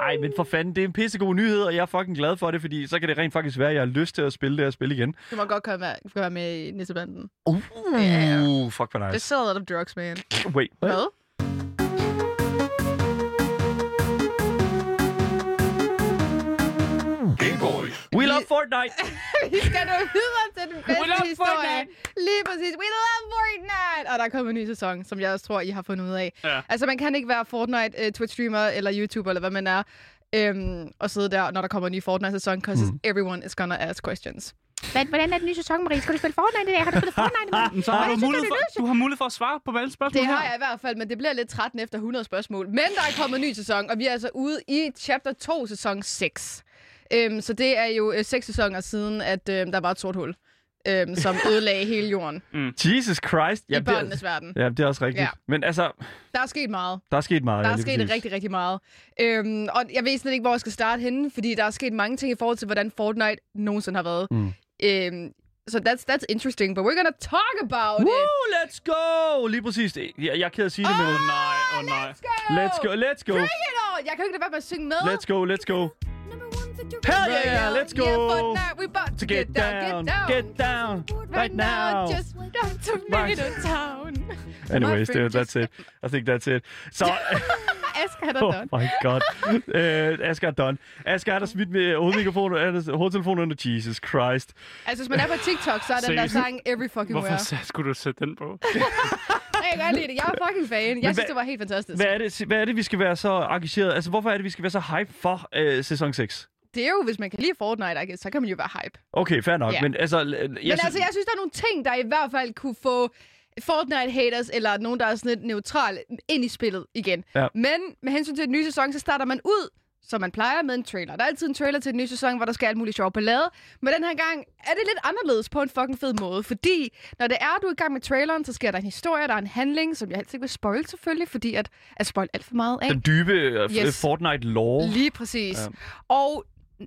Nej, 0.01 0.17
men 0.21 0.31
for 0.35 0.43
fanden, 0.43 0.75
det 0.75 0.81
er 0.81 0.85
en 0.87 0.93
pissegod 0.93 1.35
nyhed, 1.35 1.61
og 1.61 1.75
jeg 1.75 1.81
er 1.81 1.85
fucking 1.85 2.17
glad 2.17 2.37
for 2.37 2.51
det, 2.51 2.61
fordi 2.61 2.87
så 2.87 2.99
kan 2.99 3.09
det 3.09 3.17
rent 3.17 3.33
faktisk 3.33 3.59
være, 3.59 3.69
at 3.69 3.73
jeg 3.75 3.81
har 3.81 3.85
lyst 4.01 4.15
til 4.15 4.21
at 4.21 4.33
spille 4.33 4.57
det 4.57 4.65
her 4.65 4.71
spil 4.71 4.91
igen. 4.91 5.15
Du 5.31 5.35
må 5.35 5.43
godt 5.45 5.63
komme 5.63 5.85
med, 5.85 6.11
gøre 6.13 6.29
med 6.29 6.55
i 6.57 6.71
nissebanden. 6.71 7.29
Uh, 7.45 7.61
Ja. 7.93 8.67
fuck 8.69 8.91
hvor 8.91 8.99
Det 8.99 9.13
nice. 9.13 9.27
sælger 9.27 9.55
of 9.55 9.61
drugs, 9.69 9.95
man. 9.95 10.17
Wait, 10.55 10.71
what? 10.83 10.95
Hvad? 10.95 12.15
We 18.15 18.25
love 18.25 18.43
Fortnite! 18.47 18.93
Vi 19.51 19.59
skal 19.59 19.87
nu 19.87 19.93
videre 20.13 20.47
til 20.57 20.63
den 20.71 20.83
We 20.87 20.93
love 20.93 21.05
bedste 21.07 21.27
historie. 21.27 21.49
Fortnite. 21.55 21.91
Lige 22.17 22.43
præcis. 22.45 22.73
We 22.83 22.87
love 22.97 23.21
Fortnite! 23.35 24.11
Og 24.11 24.19
der 24.19 24.29
kommer 24.29 24.49
en 24.49 24.55
ny 24.55 24.65
sæson, 24.65 25.03
som 25.05 25.19
jeg 25.19 25.31
også 25.33 25.45
tror, 25.45 25.59
I 25.61 25.69
har 25.69 25.81
fundet 25.81 26.05
ud 26.05 26.11
af. 26.11 26.33
Ja. 26.43 26.61
Altså, 26.69 26.85
man 26.85 26.97
kan 26.97 27.15
ikke 27.15 27.27
være 27.27 27.45
Fortnite, 27.45 27.93
uh, 27.99 28.07
Twitch-streamer 28.17 28.77
eller 28.77 28.91
YouTuber, 28.95 29.29
eller 29.31 29.39
hvad 29.39 29.49
man 29.51 29.67
er, 29.67 29.83
øhm, 30.35 30.87
og 30.99 31.09
sidde 31.09 31.29
der, 31.29 31.51
når 31.51 31.61
der 31.61 31.67
kommer 31.67 31.87
en 31.87 31.93
ny 31.93 32.03
Fortnite-sæson, 32.03 32.55
because 32.61 32.83
Mm. 32.85 32.99
everyone 33.03 33.45
is 33.45 33.55
gonna 33.55 33.75
ask 33.79 34.05
questions. 34.05 34.55
Hvad, 34.91 35.05
hvordan 35.05 35.33
er 35.33 35.37
den 35.37 35.47
nye 35.47 35.55
sæson, 35.55 35.83
Marie? 35.83 36.01
Skal 36.01 36.13
du 36.13 36.17
spille 36.17 36.33
Fortnite 36.33 36.71
i 36.71 36.73
dag? 36.73 36.83
Har 36.83 36.91
du 36.91 36.97
spillet 36.97 37.13
Fortnite 37.15 37.47
i 37.47 37.51
dag? 37.51 37.69
Men 37.73 37.83
så 37.87 37.91
har 37.91 38.09
du, 38.09 38.15
mulighed 38.25 38.47
for, 38.47 38.81
du 38.81 38.85
har 38.85 38.93
mulighed 38.93 39.17
for 39.17 39.25
at 39.25 39.31
svare 39.31 39.59
på 39.65 39.77
alle 39.77 39.91
spørgsmål 39.91 40.21
Det 40.21 40.27
har 40.29 40.37
her. 40.41 40.45
jeg 40.45 40.55
i 40.55 40.59
hvert 40.59 40.79
fald, 40.79 40.95
men 40.95 41.09
det 41.09 41.17
bliver 41.17 41.33
lidt 41.33 41.49
trætten 41.49 41.79
efter 41.79 41.97
100 41.97 42.25
spørgsmål. 42.25 42.67
Men 42.67 42.77
der 42.77 43.01
er 43.09 43.21
kommet 43.21 43.37
en 43.37 43.43
ny 43.45 43.53
sæson, 43.53 43.89
og 43.89 43.97
vi 43.99 44.05
er 44.07 44.11
altså 44.11 44.29
ude 44.33 44.59
i 44.67 44.89
chapter 44.97 45.33
2, 45.33 45.67
sæson 45.67 46.01
6. 46.03 46.63
Øhm, 47.13 47.41
så 47.41 47.53
det 47.53 47.77
er 47.77 47.85
jo 47.85 48.11
øh, 48.11 48.25
seks 48.25 48.45
sæsoner 48.45 48.79
siden, 48.81 49.21
at 49.21 49.49
øh, 49.49 49.67
der 49.67 49.79
var 49.79 49.91
et 49.91 49.99
sort 49.99 50.15
hul, 50.15 50.35
øhm, 50.87 51.15
som 51.15 51.35
ødelagde 51.51 51.85
hele 51.85 52.07
jorden 52.07 52.41
Jesus 52.85 53.19
Christ. 53.27 53.63
i 53.63 53.73
Jamen, 53.73 53.85
det, 53.85 53.93
børnenes 53.93 54.23
verden. 54.23 54.53
er, 54.55 54.63
ja, 54.63 54.69
det 54.69 54.79
er 54.79 54.87
også 54.87 55.05
rigtigt. 55.05 55.21
Ja. 55.21 55.29
Men 55.47 55.63
altså, 55.63 55.91
Der 56.33 56.39
er 56.41 56.45
sket 56.45 56.69
meget. 56.69 56.99
der 57.11 57.17
er 57.17 57.21
sket 57.21 57.43
meget. 57.43 57.63
Der 57.63 57.69
ja, 57.69 57.73
er 57.73 57.77
lige 57.77 57.85
sket 57.87 57.99
præcis. 57.99 58.13
rigtig, 58.13 58.31
rigtig 58.31 58.51
meget. 58.51 58.79
Øhm, 59.21 59.67
og 59.73 59.83
jeg 59.93 60.03
ved 60.05 60.17
slet 60.17 60.31
ikke, 60.31 60.41
hvor 60.43 60.51
jeg 60.51 60.59
skal 60.59 60.71
starte 60.71 61.01
henne, 61.01 61.31
fordi 61.31 61.55
der 61.55 61.63
er 61.63 61.69
sket 61.71 61.93
mange 61.93 62.17
ting 62.17 62.31
i 62.31 62.35
forhold 62.39 62.57
til, 62.57 62.65
hvordan 62.65 62.91
Fortnite 62.97 63.37
nogensinde 63.55 63.97
har 63.97 64.03
været. 64.03 64.27
Mm. 64.31 64.53
Øhm, 64.83 65.31
så 65.67 65.77
that's, 65.87 66.03
that's 66.11 66.25
interesting, 66.29 66.75
but 66.75 66.83
we're 66.85 66.95
gonna 67.01 67.19
talk 67.19 67.55
about 67.61 68.01
it. 68.01 68.05
Woo, 68.07 68.41
let's 68.57 68.79
go! 68.93 69.47
Lige 69.47 69.61
præcis. 69.61 69.97
Jeg, 69.97 70.11
jeg 70.17 70.39
er 70.39 70.49
ked 70.49 70.63
af 70.63 70.65
at 70.65 70.71
sige 70.71 70.87
det, 70.87 70.97
men... 70.97 71.05
Åh 71.07 71.21
nej, 71.27 71.57
oh, 71.77 71.85
nej. 71.85 72.11
Let's 72.11 72.21
go! 72.21 72.55
Let's 72.59 72.79
go, 72.87 72.89
let's 73.05 73.23
go. 73.23 73.33
Bring 73.33 73.45
it 73.69 73.77
on! 73.89 74.05
Jeg 74.05 74.13
kan 74.15 74.25
ikke 74.25 74.33
lade 74.33 74.41
være 74.41 74.49
med 74.49 74.57
at 74.57 74.63
synge 74.63 74.87
med. 74.87 74.97
Let's 74.97 75.25
go, 75.33 75.45
let's 75.45 75.65
go. 75.73 75.79
Hell 77.05 77.27
yeah, 77.29 77.71
let's 77.77 77.93
go. 77.93 78.05
Yeah, 78.05 78.77
we 78.77 78.85
about 78.85 79.17
To 79.19 79.25
get 79.25 79.47
down, 79.55 80.05
get 80.27 80.57
down, 80.57 81.05
right 81.29 81.53
now. 81.53 82.07
Just 82.15 82.35
down 82.35 82.77
to 82.85 82.91
Right. 83.09 83.37
Tomato 83.37 83.61
Town. 83.61 84.11
Anyways, 84.71 85.07
dude, 85.09 85.31
that's 85.31 85.55
it. 85.55 85.69
I 86.03 86.07
think 86.07 86.25
that's 86.25 86.47
it. 86.47 86.63
Så, 86.91 87.05
Asger, 88.05 88.25
han 88.25 88.35
er 88.35 88.67
oh 88.71 88.81
my 88.81 88.87
god. 89.01 89.21
Uh, 90.19 90.27
Asger 90.29 90.47
er 90.47 90.51
done. 90.51 90.77
Asger 91.05 91.33
er 91.33 91.39
der 91.39 91.45
smidt 91.45 91.69
med 91.69 91.95
hovedmikrofonen, 91.95 92.89
hovedtelefonen 92.95 93.41
under 93.41 93.55
Jesus 93.65 93.99
Christ. 94.09 94.53
Altså, 94.85 95.03
hvis 95.03 95.09
man 95.09 95.19
er 95.19 95.27
på 95.27 95.37
TikTok, 95.43 95.83
så 95.87 95.93
er 95.93 95.99
den 96.07 96.17
der 96.17 96.27
sang 96.27 96.59
every 96.65 96.89
fucking 96.89 97.11
Hvorfor 97.11 97.27
where. 97.27 97.39
så 97.39 97.55
skulle 97.63 97.89
du 97.89 97.93
sætte 97.93 98.25
den 98.25 98.35
på? 98.35 98.59
Jeg 99.63 99.81
kan 99.81 99.85
godt 99.85 99.95
lide 99.95 100.07
det. 100.07 100.15
Jeg 100.15 100.31
er 100.33 100.47
fucking 100.47 100.69
fan. 100.69 100.79
Jeg 100.79 100.95
synes, 101.03 101.17
hvad- 101.17 101.25
det 101.27 101.35
var 101.35 101.43
helt 101.43 101.59
fantastisk. 101.61 101.97
Hvad 101.97 102.13
er, 102.13 102.17
det, 102.17 102.41
hvad 102.47 102.57
er 102.61 102.65
det, 102.65 102.75
vi 102.75 102.83
skal 102.83 102.99
være 102.99 103.15
så 103.15 103.47
engageret? 103.51 103.93
Altså, 103.93 104.09
hvorfor 104.09 104.29
er 104.29 104.33
det, 104.37 104.43
vi 104.43 104.49
skal 104.49 104.63
være 104.63 104.69
så 104.69 104.79
hype 104.79 105.13
for 105.21 105.49
uh, 105.57 105.83
sæson 105.83 106.13
6? 106.13 106.49
Det 106.75 106.83
er 106.83 106.89
jo, 106.89 107.01
hvis 107.05 107.19
man 107.19 107.29
kan 107.29 107.39
lide 107.39 107.51
Fortnite, 107.57 108.03
I 108.03 108.05
guess, 108.05 108.21
så 108.23 108.29
kan 108.29 108.41
man 108.41 108.49
jo 108.49 108.55
være 108.57 108.69
hype. 108.83 108.99
Okay, 109.13 109.41
fair 109.43 109.57
nok. 109.57 109.73
Ja. 109.73 109.81
Men 109.81 109.95
altså, 109.99 110.17
jeg 110.19 110.25
Men 110.49 110.57
synes, 110.57 110.83
altså, 110.83 110.99
jeg 110.99 111.07
synes, 111.11 111.25
der 111.25 111.31
er 111.31 111.35
nogle 111.35 111.51
ting, 111.51 111.85
der 111.85 111.93
i 111.95 112.07
hvert 112.07 112.31
fald 112.31 112.53
kunne 112.53 112.75
få 112.83 113.13
Fortnite-haters, 113.63 114.49
eller 114.53 114.77
nogen, 114.77 114.99
der 114.99 115.05
er 115.05 115.15
sådan 115.15 115.29
lidt 115.29 115.43
neutral, 115.45 115.99
ind 116.27 116.45
i 116.45 116.47
spillet 116.47 116.85
igen. 116.93 117.23
Ja. 117.35 117.47
Men 117.53 117.79
med 118.03 118.11
hensyn 118.11 118.35
til 118.35 118.43
den 118.43 118.51
nye 118.51 118.65
sæson, 118.65 118.93
så 118.93 118.99
starter 118.99 119.25
man 119.25 119.39
ud, 119.43 119.69
som 120.07 120.21
man 120.21 120.31
plejer, 120.31 120.61
med 120.61 120.75
en 120.75 120.83
trailer. 120.83 121.15
Der 121.15 121.23
er 121.23 121.27
altid 121.27 121.47
en 121.47 121.53
trailer 121.53 121.79
til 121.79 121.91
den 121.91 121.97
nye 121.97 122.07
sæson, 122.07 122.35
hvor 122.37 122.45
der 122.45 122.53
skal 122.53 122.67
alt 122.67 122.77
muligt 122.77 122.95
sjov 122.95 123.11
ballade. 123.11 123.49
Men 123.81 123.93
den 123.93 124.03
her 124.03 124.15
gang 124.15 124.39
er 124.59 124.73
det 124.73 124.81
lidt 124.85 124.99
anderledes 125.03 125.49
på 125.49 125.61
en 125.61 125.69
fucking 125.69 125.99
fed 125.99 126.13
måde, 126.21 126.43
fordi 126.43 126.97
når 127.19 127.27
det 127.27 127.37
er, 127.41 127.57
du 127.61 127.67
er 127.67 127.71
i 127.71 127.75
gang 127.75 127.93
med 127.93 128.01
traileren, 128.01 128.45
så 128.45 128.53
sker 128.53 128.71
der 128.71 128.77
en 128.77 128.85
historie, 128.85 129.27
der 129.27 129.33
er 129.33 129.37
en 129.37 129.47
handling, 129.47 129.97
som 129.97 130.11
jeg 130.11 130.19
ikke 130.19 130.39
vil 130.39 130.49
spoil 130.49 130.87
selvfølgelig, 130.87 131.27
fordi 131.27 131.55
at, 131.55 131.69
at 131.97 132.07
spoil 132.07 132.29
alt 132.33 132.43
for 132.43 132.55
meget 132.55 132.79
af. 132.81 132.89
den 132.89 133.03
dybe 133.05 133.63
uh, 133.63 133.71
Yes. 133.75 134.01
Fortnite-lore. 134.05 134.87
Lige 134.87 135.11
præcis. 135.11 135.57
Ja. 135.57 135.67
Og 136.07 136.45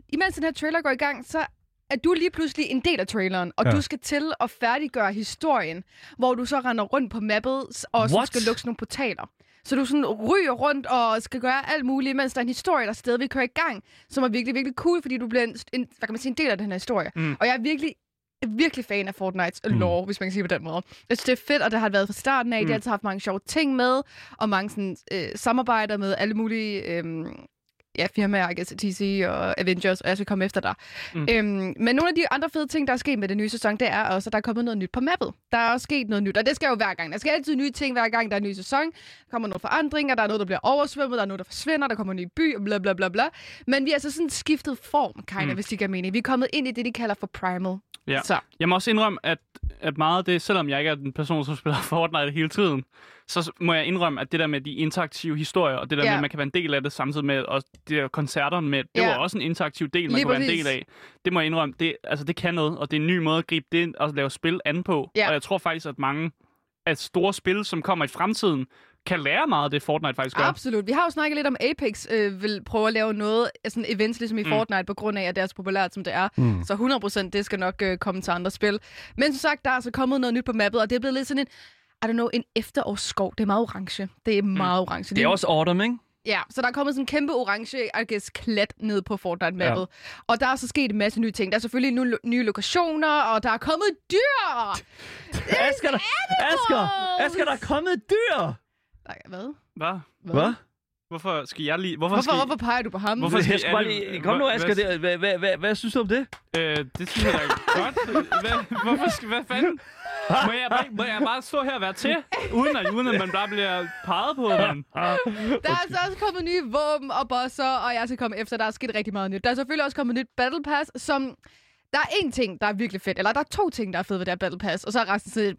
imens 0.08 0.34
den 0.34 0.44
her 0.44 0.52
trailer 0.52 0.80
går 0.80 0.90
i 0.90 0.96
gang, 0.96 1.26
så 1.26 1.46
er 1.90 1.96
du 1.96 2.12
lige 2.12 2.30
pludselig 2.30 2.66
en 2.70 2.80
del 2.80 3.00
af 3.00 3.06
traileren, 3.06 3.52
og 3.56 3.64
Ja. 3.64 3.70
du 3.70 3.80
skal 3.82 3.98
til 3.98 4.32
at 4.40 4.50
færdiggøre 4.50 5.12
historien, 5.12 5.84
hvor 6.18 6.34
du 6.34 6.44
så 6.44 6.60
render 6.60 6.84
rundt 6.84 7.12
på 7.12 7.20
mappet, 7.20 7.66
og 7.92 8.10
så 8.10 8.16
What? 8.16 8.26
skal 8.28 8.42
lukke 8.46 8.62
nogle 8.64 8.76
portaler. 8.76 9.30
Så 9.64 9.76
du 9.76 9.84
sådan 9.84 10.06
ryger 10.06 10.52
rundt 10.52 10.86
og 10.86 11.22
skal 11.22 11.40
gøre 11.40 11.70
alt 11.74 11.84
muligt, 11.86 12.16
mens 12.16 12.32
der 12.32 12.38
er 12.40 12.42
en 12.42 12.48
historie, 12.48 12.86
der 12.86 12.92
stadigvæk 12.92 13.28
kører 13.28 13.44
i 13.44 13.60
gang, 13.60 13.82
som 14.10 14.24
er 14.24 14.28
virkelig, 14.28 14.54
virkelig 14.54 14.74
cool, 14.74 15.02
fordi 15.02 15.16
du 15.16 15.26
bliver 15.26 15.42
en, 15.42 15.56
en, 15.72 15.86
hvad 15.98 16.06
kan 16.06 16.12
man 16.12 16.20
sige, 16.20 16.30
en 16.30 16.36
del 16.36 16.50
af 16.50 16.58
den 16.58 16.66
her 16.66 16.74
historie. 16.74 17.10
Mm. 17.16 17.36
Og 17.40 17.46
jeg 17.46 17.54
er 17.54 17.60
virkelig 17.60 17.94
virkelig 18.48 18.84
fan 18.84 19.08
af 19.08 19.14
Fortnites 19.14 19.60
mm. 19.70 19.78
lore, 19.78 20.04
hvis 20.04 20.20
man 20.20 20.26
kan 20.26 20.32
sige 20.32 20.42
det 20.42 20.50
på 20.50 20.54
den 20.54 20.64
måde. 20.64 20.82
Jeg 21.08 21.18
synes, 21.18 21.24
det 21.24 21.32
er 21.32 21.52
fedt, 21.52 21.62
og 21.62 21.70
det 21.70 21.78
har 21.80 21.88
det 21.88 21.92
været 21.92 22.08
fra 22.08 22.12
starten 22.12 22.52
af. 22.52 22.60
Mm. 22.60 22.66
De 22.66 22.72
har 22.72 22.74
altid 22.74 22.90
haft 22.90 23.04
mange 23.04 23.20
sjove 23.20 23.40
ting 23.46 23.76
med, 23.76 24.02
og 24.38 24.48
mange 24.48 24.70
sådan, 24.70 24.96
øh, 25.12 25.28
samarbejder 25.34 25.96
med 25.96 26.14
alle 26.18 26.34
mulige 26.34 26.82
øh, 26.82 27.04
ja, 27.98 28.06
firmaer, 28.14 28.64
TC 28.78 29.22
og 29.28 29.60
Avengers, 29.60 30.00
og 30.00 30.08
jeg 30.08 30.16
skal 30.16 30.26
komme 30.26 30.44
efter 30.44 30.60
dig. 30.60 30.74
Mm. 31.14 31.26
Øhm, 31.30 31.74
men 31.80 31.96
nogle 31.96 32.08
af 32.08 32.14
de 32.14 32.24
andre 32.30 32.50
fede 32.52 32.66
ting, 32.66 32.86
der 32.86 32.92
er 32.92 32.96
sket 32.96 33.18
med 33.18 33.28
den 33.28 33.36
nye 33.36 33.48
sæson, 33.48 33.76
det 33.76 33.88
er 33.90 34.02
også, 34.02 34.28
at 34.28 34.32
der 34.32 34.36
er 34.38 34.42
kommet 34.42 34.64
noget 34.64 34.78
nyt 34.78 34.90
på 34.90 35.00
mappet. 35.00 35.32
Der 35.52 35.58
er 35.58 35.72
også 35.72 35.84
sket 35.84 36.08
noget 36.08 36.22
nyt, 36.22 36.36
og 36.36 36.46
det 36.46 36.56
skal 36.56 36.68
jo 36.68 36.74
hver 36.74 36.94
gang. 36.94 37.12
Der 37.12 37.18
skal 37.18 37.30
altid 37.30 37.56
nye 37.56 37.70
ting 37.70 37.92
hver 37.92 38.08
gang, 38.08 38.30
der 38.30 38.36
er 38.36 38.40
en 38.40 38.46
ny 38.46 38.52
sæson. 38.52 38.80
Der 38.84 39.30
kommer 39.30 39.48
nogle 39.48 39.60
forandringer, 39.60 40.14
der 40.14 40.22
er 40.22 40.26
noget, 40.26 40.40
der 40.40 40.46
bliver 40.46 40.58
oversvømmet, 40.62 41.16
der 41.16 41.22
er 41.22 41.26
noget, 41.26 41.38
der 41.38 41.44
forsvinder, 41.44 41.88
der 41.88 41.94
kommer 41.94 42.12
en 42.12 42.16
ny 42.16 42.26
by, 42.36 42.56
og 42.56 42.64
bla 42.64 42.78
bla 42.78 42.92
bla 42.92 43.08
bla. 43.08 43.24
Men 43.66 43.84
vi 43.84 43.90
er 43.90 43.94
altså 43.94 44.10
sådan 44.10 44.30
skiftet 44.30 44.78
form, 44.78 45.12
kind 45.26 45.40
of, 45.40 45.46
Mm. 45.48 45.54
hvis 45.54 45.66
de 45.66 45.76
giver 45.76 45.88
mening. 45.88 46.12
Vi 46.14 46.18
er 46.18 46.22
kommet 46.22 46.48
ind 46.52 46.68
i 46.68 46.70
det, 46.70 46.84
de 46.84 46.92
kalder 46.92 47.14
for 47.14 47.26
primal. 47.26 47.76
Ja. 48.08 48.20
Så. 48.22 48.38
Jeg 48.60 48.68
må 48.68 48.74
også 48.74 48.90
indrømme, 48.90 49.18
at, 49.22 49.38
at 49.80 49.98
meget 49.98 50.18
af 50.18 50.24
det, 50.24 50.42
selvom 50.42 50.68
jeg 50.68 50.78
ikke 50.78 50.90
er 50.90 50.94
den 50.94 51.12
person, 51.12 51.44
som 51.44 51.56
spiller 51.56 51.78
Fortnite 51.92 52.30
hele 52.30 52.48
tiden, 52.48 52.84
så 53.28 53.52
må 53.60 53.74
jeg 53.74 53.84
indrømme, 53.86 54.20
at 54.20 54.32
det 54.32 54.40
der 54.40 54.46
med 54.46 54.60
de 54.60 54.72
interaktive 54.72 55.36
historier, 55.36 55.76
og 55.76 55.90
det 55.90 55.98
der 55.98 56.04
Ja. 56.04 56.10
med, 56.10 56.14
at 56.16 56.20
man 56.20 56.30
kan 56.30 56.38
være 56.38 56.44
en 56.44 56.62
del 56.62 56.74
af 56.74 56.82
det, 56.82 56.92
samtidig 56.92 57.24
med 57.26 57.42
og 57.42 57.62
det 57.88 57.96
der 57.96 58.08
koncerterne 58.08 58.68
med, 58.68 58.78
det 58.78 59.00
Ja. 59.02 59.08
var 59.08 59.16
også 59.16 59.38
en 59.38 59.42
interaktiv 59.42 59.88
del, 59.88 60.02
man 60.02 60.10
Lige 60.12 60.24
kunne 60.24 60.30
være 60.30 60.40
en 60.40 60.46
præcis. 60.48 60.64
del 60.66 60.74
af. 60.74 60.86
Det 61.24 61.32
må 61.32 61.40
jeg 61.40 61.46
indrømme, 61.46 61.74
det, 61.80 61.96
altså, 62.04 62.24
det 62.24 62.36
kan 62.36 62.54
noget, 62.54 62.78
og 62.78 62.90
det 62.90 62.96
er 62.96 63.00
en 63.00 63.06
ny 63.06 63.18
måde 63.18 63.38
at 63.38 63.46
gribe 63.46 63.66
det 63.72 63.96
og 63.96 64.12
lave 64.14 64.30
spil 64.30 64.60
an 64.64 64.82
på. 64.82 65.10
Ja. 65.16 65.26
Og 65.28 65.32
jeg 65.32 65.42
tror 65.42 65.58
faktisk, 65.58 65.86
at 65.86 65.98
mange 65.98 66.30
af 66.86 66.98
store 66.98 67.34
spil, 67.34 67.64
som 67.64 67.82
kommer 67.82 68.04
i 68.04 68.08
fremtiden, 68.08 68.66
kan 69.08 69.20
lære 69.20 69.46
meget 69.46 69.64
af 69.64 69.70
det, 69.70 69.82
Fortnite 69.82 70.14
faktisk 70.14 70.36
gør. 70.36 70.44
Absolut. 70.44 70.86
Vi 70.86 70.92
har 70.92 71.04
jo 71.04 71.10
snakket 71.10 71.36
lidt 71.36 71.46
om 71.46 71.56
Apex 71.60 72.06
øh, 72.10 72.42
vil 72.42 72.62
prøve 72.66 72.86
at 72.86 72.92
lave 72.92 73.14
noget, 73.14 73.50
sådan 73.68 73.84
events 73.88 74.18
ligesom 74.18 74.38
i 74.38 74.42
Mm. 74.42 74.48
mm. 74.48 74.54
Fortnite, 74.54 74.84
på 74.84 74.94
grund 74.94 75.18
af, 75.18 75.22
at 75.22 75.36
det 75.36 75.42
er 75.42 75.46
så 75.46 75.54
populært, 75.54 75.94
som 75.94 76.04
det 76.04 76.14
er. 76.14 76.28
Mm. 76.36 76.64
Så 76.64 76.74
100% 77.24 77.30
det 77.30 77.44
skal 77.44 77.58
nok 77.58 77.74
øh, 77.82 77.98
komme 77.98 78.20
til 78.22 78.30
andre 78.30 78.50
spil. 78.50 78.78
Men 79.16 79.32
som 79.32 79.38
sagt, 79.38 79.64
der 79.64 79.70
er 79.70 79.74
altså 79.74 79.90
kommet 79.90 80.20
noget 80.20 80.34
nyt 80.34 80.44
på 80.44 80.52
mappet, 80.52 80.80
og 80.80 80.90
det 80.90 80.96
er 80.96 81.00
blevet 81.00 81.14
lidt 81.14 81.28
sådan 81.28 81.38
en, 81.40 81.46
I 82.04 82.10
don't 82.10 82.12
know, 82.12 82.28
en 82.32 82.44
efterårsskov. 82.56 83.32
Det 83.38 83.42
er 83.44 83.46
meget 83.46 83.62
orange. 83.62 84.08
Det 84.26 84.38
er 84.38 84.42
meget 84.42 84.80
orange. 84.80 85.14
Det 85.14 85.22
er 85.24 85.28
også 85.28 85.46
autumn, 85.46 85.80
ikke? 85.80 85.98
Ja, 86.26 86.40
så 86.50 86.62
der 86.62 86.68
er 86.68 86.72
kommet 86.72 86.94
sådan 86.94 87.02
en 87.02 87.06
kæmpe 87.06 87.32
orange, 87.32 87.78
I 87.84 88.04
guess, 88.08 88.30
klat 88.30 88.74
ned 88.80 89.02
på 89.02 89.16
Fortnite-mappet. 89.16 89.80
Ja. 89.80 90.22
Og 90.26 90.40
der 90.40 90.46
er 90.46 90.56
så 90.56 90.68
sket 90.68 90.90
en 90.92 90.98
masse 90.98 91.20
nye 91.20 91.30
ting. 91.30 91.52
Der 91.52 91.56
er 91.58 91.60
selvfølgelig 91.60 91.94
nu 92.04 92.16
nye 92.24 92.42
lokationer, 92.42 93.20
og 93.20 93.42
der 93.42 93.50
er 93.50 93.56
kommet 93.58 93.86
dyr! 94.10 94.48
Asger, 95.68 95.90
der, 95.90 95.98
Asger, 96.52 96.88
Asger, 97.26 97.44
der 97.44 97.52
er 97.52 97.56
kommet 97.62 97.92
et 97.92 98.02
dyr! 98.10 98.52
Nej, 99.08 99.18
hvad? 99.28 99.54
Hvad? 99.76 99.98
Hvad? 100.34 100.54
Hvorfor 101.08 101.44
skal 101.44 101.64
jeg 101.64 101.78
lige... 101.78 101.96
Hvorfor, 101.96 102.14
Hvorfor, 102.16 102.22
skal 102.22 102.34
hvorfor 102.46 102.56
peger 102.56 102.82
du 102.82 102.90
på 102.90 102.98
ham? 102.98 103.18
Hvorfor 103.18 103.40
skal 103.40 103.50
Jeg 103.50 103.60
skal 103.60 103.72
bare 103.72 103.84
lige... 103.84 104.20
Kom 104.20 104.38
nu, 104.38 104.44
hvad- 104.44 104.54
Asger. 104.54 104.74
hvad- 104.74 104.98
Hvad, 104.98 105.16
hvad, 105.18 105.38
hvad, 105.38 105.56
hvad 105.56 105.74
synes 105.74 105.94
du 105.94 106.00
om 106.00 106.08
det? 106.08 106.26
Øh, 106.58 106.76
det 106.98 107.08
synes 107.10 107.24
jeg 107.24 107.32
da 107.32 107.38
er 107.38 107.82
godt. 107.84 108.18
Hvad, 108.42 108.76
hvorfor 108.84 109.10
skal... 109.10 109.28
Hvad 109.28 109.44
fanden? 109.48 109.78
Må 110.46 110.52
jeg, 110.52 110.66
bare- 110.70 110.86
må 110.90 111.04
jeg 111.04 111.20
bare 111.24 111.42
stå 111.42 111.62
her 111.62 111.74
og 111.74 111.80
være 111.80 111.92
til, 111.92 112.16
uden 112.52 112.76
at, 112.76 112.90
uden 112.90 113.08
at 113.08 113.18
man 113.20 113.30
bare 113.30 113.48
bliver 113.48 113.86
peget 114.04 114.36
på, 114.36 114.48
mand? 114.48 114.84
Der 115.62 115.70
er 115.70 115.80
altså 115.82 115.98
også 116.06 116.18
kommet 116.24 116.44
nye 116.44 116.62
våben 116.64 117.10
og 117.10 117.28
bosser, 117.28 117.70
og 117.84 117.94
jeg 117.94 118.02
skal 118.08 118.16
komme 118.18 118.36
efter. 118.36 118.56
Der 118.56 118.64
er 118.64 118.70
sket 118.70 118.90
rigtig 118.94 119.12
meget 119.12 119.30
nyt. 119.30 119.44
Der 119.44 119.50
er 119.50 119.54
selvfølgelig 119.54 119.84
også 119.84 119.96
kommet 119.96 120.16
nyt 120.16 120.26
Battle 120.36 120.62
Pass, 120.62 120.90
som... 121.02 121.36
Der 121.92 121.98
er 121.98 122.08
én 122.22 122.30
ting, 122.30 122.60
der 122.60 122.66
er 122.66 122.72
virkelig 122.72 123.00
fedt. 123.00 123.18
Eller 123.18 123.32
der 123.32 123.40
er 123.40 123.44
to 123.50 123.70
ting, 123.70 123.92
der 123.92 123.98
er 123.98 124.02
fedt 124.02 124.18
ved 124.18 124.26
det 124.26 124.30
her 124.30 124.36
Battle 124.36 124.58
Pass. 124.58 124.84
Og 124.84 124.92
så 124.92 125.00
er 125.00 125.14
resten 125.14 125.32
sådan 125.32 125.46
lidt... 125.48 125.58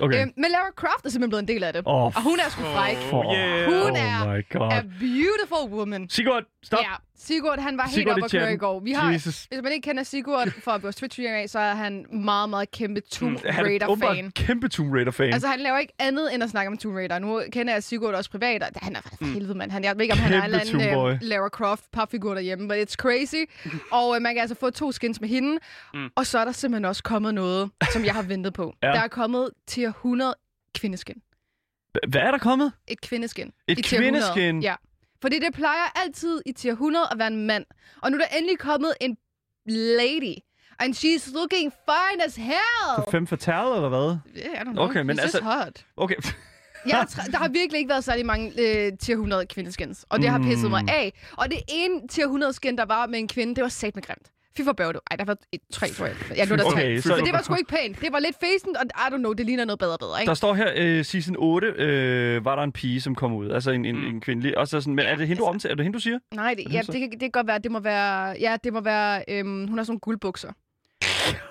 Okay. 0.00 0.22
Øhm, 0.22 0.32
men 0.36 0.50
Lara 0.50 0.70
Croft 0.76 1.06
er 1.06 1.10
simpelthen 1.10 1.30
blevet 1.30 1.42
en 1.42 1.48
del 1.48 1.64
af 1.64 1.72
det. 1.72 1.82
Åh, 1.86 2.02
og 2.04 2.22
hun 2.22 2.38
er 2.38 2.48
sgu 2.50 2.62
fræk. 2.62 2.96
Oh, 3.12 3.24
yeah. 3.36 3.64
Hun 3.64 3.90
oh 3.90 3.98
er 3.98 4.42
god. 4.58 4.72
A 4.72 4.82
beautiful 5.00 5.78
woman. 5.78 6.08
Sigurd, 6.08 6.44
stop. 6.62 6.80
Ja, 6.80 6.94
Sigurd, 7.18 7.58
han 7.58 7.76
var 7.76 7.82
helt 7.82 7.94
Sigurd 7.94 8.10
oppe 8.12 8.20
i 8.20 8.24
at 8.24 8.30
køre 8.30 8.52
i 8.52 8.56
går. 8.56 8.80
Vi 8.80 8.92
har, 8.92 9.12
Jesus. 9.12 9.44
hvis 9.44 9.60
man 9.62 9.72
ikke 9.72 9.84
kender 9.88 10.02
Sigurd 10.02 10.48
fra 10.64 10.76
vores 10.78 10.96
twitch 10.96 11.20
af, 11.20 11.44
så 11.50 11.58
er 11.58 11.74
han 11.74 12.06
meget, 12.12 12.50
meget 12.50 12.70
kæmpe 12.70 13.00
Tomb 13.00 13.30
Mm, 13.32 13.50
Han 13.50 13.64
er 13.64 13.68
Raider-fan. 13.68 14.30
kæmpe 14.30 14.68
Tomb 14.68 14.92
Raider-fan. 14.92 15.32
Altså, 15.32 15.48
han 15.48 15.60
laver 15.60 15.78
ikke 15.78 15.92
andet 15.98 16.34
end 16.34 16.42
at 16.42 16.50
snakke 16.50 16.70
om 16.70 16.78
Tomb 16.78 16.96
Raider. 16.96 17.18
Nu 17.18 17.42
kender 17.52 17.72
jeg 17.72 17.82
Sigurd 17.82 18.14
også 18.14 18.30
privat, 18.30 18.62
og 18.62 18.68
han 18.82 18.96
er 18.96 19.00
for 19.00 19.24
helvede, 19.24 19.54
mand. 19.54 19.70
Han, 19.70 19.84
jeg 19.84 19.96
ved 19.96 20.02
ikke, 20.02 20.12
om 20.12 20.18
han 20.18 20.32
er 20.32 20.36
en 20.44 20.50
Kæmpe 20.50 20.82
eller 20.84 21.02
anden 21.04 21.10
øh, 21.14 21.18
Lara 21.22 21.48
Croft 21.48 21.84
papfigur 21.92 22.34
derhjemme, 22.34 22.68
but 22.68 22.76
it's 22.76 22.94
crazy. 22.94 23.50
og 23.98 24.16
øh, 24.16 24.22
man 24.22 24.34
kan 24.34 24.40
altså 24.40 24.56
få 24.60 24.70
to 24.70 24.92
skins 24.92 25.20
med 25.20 25.28
hende. 25.28 25.58
Mm. 25.94 26.08
Og 26.16 26.26
så 26.26 26.38
er 26.38 26.44
der 26.44 26.52
simpelthen 26.52 26.84
også 26.84 27.02
kommet 27.02 27.34
noget, 27.34 27.70
som 27.92 28.04
jeg 28.04 28.14
har 28.14 28.22
ventet 28.32 28.52
på. 28.54 28.74
Ja. 28.82 28.88
Der 28.88 29.00
er 29.00 29.08
kommet 29.08 29.50
til 29.66 29.82
100 29.84 30.34
kvindeskin. 30.78 31.16
Hvad 32.08 32.20
er 32.20 32.30
der 32.30 32.38
kommet? 32.38 32.72
Et 32.88 33.00
kvindeskin. 33.00 33.52
Et 33.68 33.78
i 33.78 33.82
tier 33.82 34.00
100. 34.00 34.24
kvindeskin? 34.34 34.62
Ja. 34.62 34.74
Fordi 35.24 35.38
det 35.38 35.54
plejer 35.54 35.86
altid 36.04 36.40
i 36.46 36.52
tier 36.52 36.72
100 36.72 37.06
at 37.12 37.18
være 37.18 37.28
en 37.28 37.46
mand. 37.46 37.64
Og 38.02 38.10
nu 38.10 38.16
er 38.16 38.20
der 38.20 38.36
endelig 38.36 38.58
kommet 38.58 38.92
en 39.00 39.16
lady. 39.66 40.34
And 40.78 40.94
she's 40.94 41.32
looking 41.34 41.72
fine 41.72 42.24
as 42.24 42.36
hell. 42.36 43.10
Fem 43.10 43.26
fatale, 43.26 43.74
eller 43.76 43.88
hvad? 43.88 44.16
Yeah, 44.36 44.54
I 44.54 44.64
don't 44.68 44.72
know. 44.72 44.84
Okay, 44.84 45.00
men 45.02 45.18
It's 45.18 45.22
altså- 45.22 45.42
hot. 45.42 45.84
Okay. 45.96 46.14
Jeg 46.86 46.98
er 47.18 47.30
der 47.30 47.36
har 47.38 47.48
virkelig 47.48 47.78
ikke 47.78 47.88
været 47.88 48.04
særlig 48.04 48.26
mange 48.26 48.48
øh, 48.58 48.92
tier 48.98 49.14
100 49.14 49.46
kvindeskins, 49.46 50.04
og 50.08 50.18
det 50.20 50.28
har 50.28 50.38
pisset 50.38 50.70
mig 50.70 50.82
Mm. 50.82 50.88
af. 50.92 51.12
Og 51.36 51.50
det 51.50 51.58
ene 51.68 52.08
tier 52.08 52.24
100 52.24 52.52
skin, 52.52 52.78
der 52.78 52.84
var 52.84 53.06
med 53.06 53.18
en 53.18 53.28
kvinde, 53.28 53.54
det 53.54 53.62
var 53.62 53.68
sat 53.68 53.94
med 53.94 54.02
grimt. 54.02 54.30
Fy 54.56 54.62
for 54.64 54.72
bøvlet. 54.72 55.00
Ej, 55.10 55.16
der 55.16 55.24
var 55.24 55.36
et, 55.52 55.60
tre, 55.72 55.88
tror 55.88 56.06
jeg. 56.06 56.14
Ja, 56.36 56.44
nu 56.44 56.52
er 56.52 56.56
der 56.56 56.64
Okay, 56.64 56.96
tre. 56.96 57.02
så- 57.02 57.16
Men 57.16 57.24
det 57.24 57.32
var 57.32 57.42
sgu 57.42 57.54
ikke 57.54 57.68
pænt. 57.68 58.00
Det 58.00 58.12
var 58.12 58.18
lidt 58.18 58.36
facent, 58.40 58.76
og 58.76 58.84
I 58.84 59.14
don't 59.14 59.16
know, 59.16 59.32
det 59.32 59.46
ligner 59.46 59.64
noget 59.64 59.78
bedre 59.78 59.92
og 59.92 59.98
bedre, 59.98 60.20
ikke? 60.20 60.28
Der 60.28 60.34
står 60.34 60.54
her, 60.54 60.72
øh, 60.76 61.04
season 61.04 61.36
8, 61.38 61.66
øh, 61.68 62.44
var 62.44 62.56
der 62.56 62.62
en 62.62 62.72
pige, 62.72 63.00
som 63.00 63.14
kom 63.14 63.32
ud. 63.32 63.50
Altså 63.50 63.70
en, 63.70 63.84
en, 63.84 63.96
Mm. 64.00 64.06
en 64.06 64.20
kvindelig. 64.20 64.58
Og 64.58 64.68
så 64.68 64.80
sådan, 64.80 64.94
men 64.94 65.04
er 65.06 65.16
det 65.16 65.28
hende, 65.28 65.40
du 65.40 65.46
omtaler? 65.46 65.72
Er 65.72 65.76
det 65.76 65.84
hende, 65.84 65.96
du 65.96 66.00
siger? 66.02 66.18
Nej, 66.34 66.54
det, 66.54 66.72
ja, 66.72 66.80
det, 66.80 67.00
kan, 67.00 67.10
det 67.10 67.20
kan 67.20 67.30
godt 67.30 67.46
være, 67.46 67.58
det 67.58 67.70
må 67.72 67.80
være... 67.80 68.36
Ja, 68.40 68.56
det 68.64 68.72
må 68.72 68.80
være... 68.80 69.24
Øhm, 69.28 69.66
hun 69.68 69.78
har 69.78 69.84
sådan 69.84 69.90
nogle 69.92 70.00
guldbukser. 70.00 70.52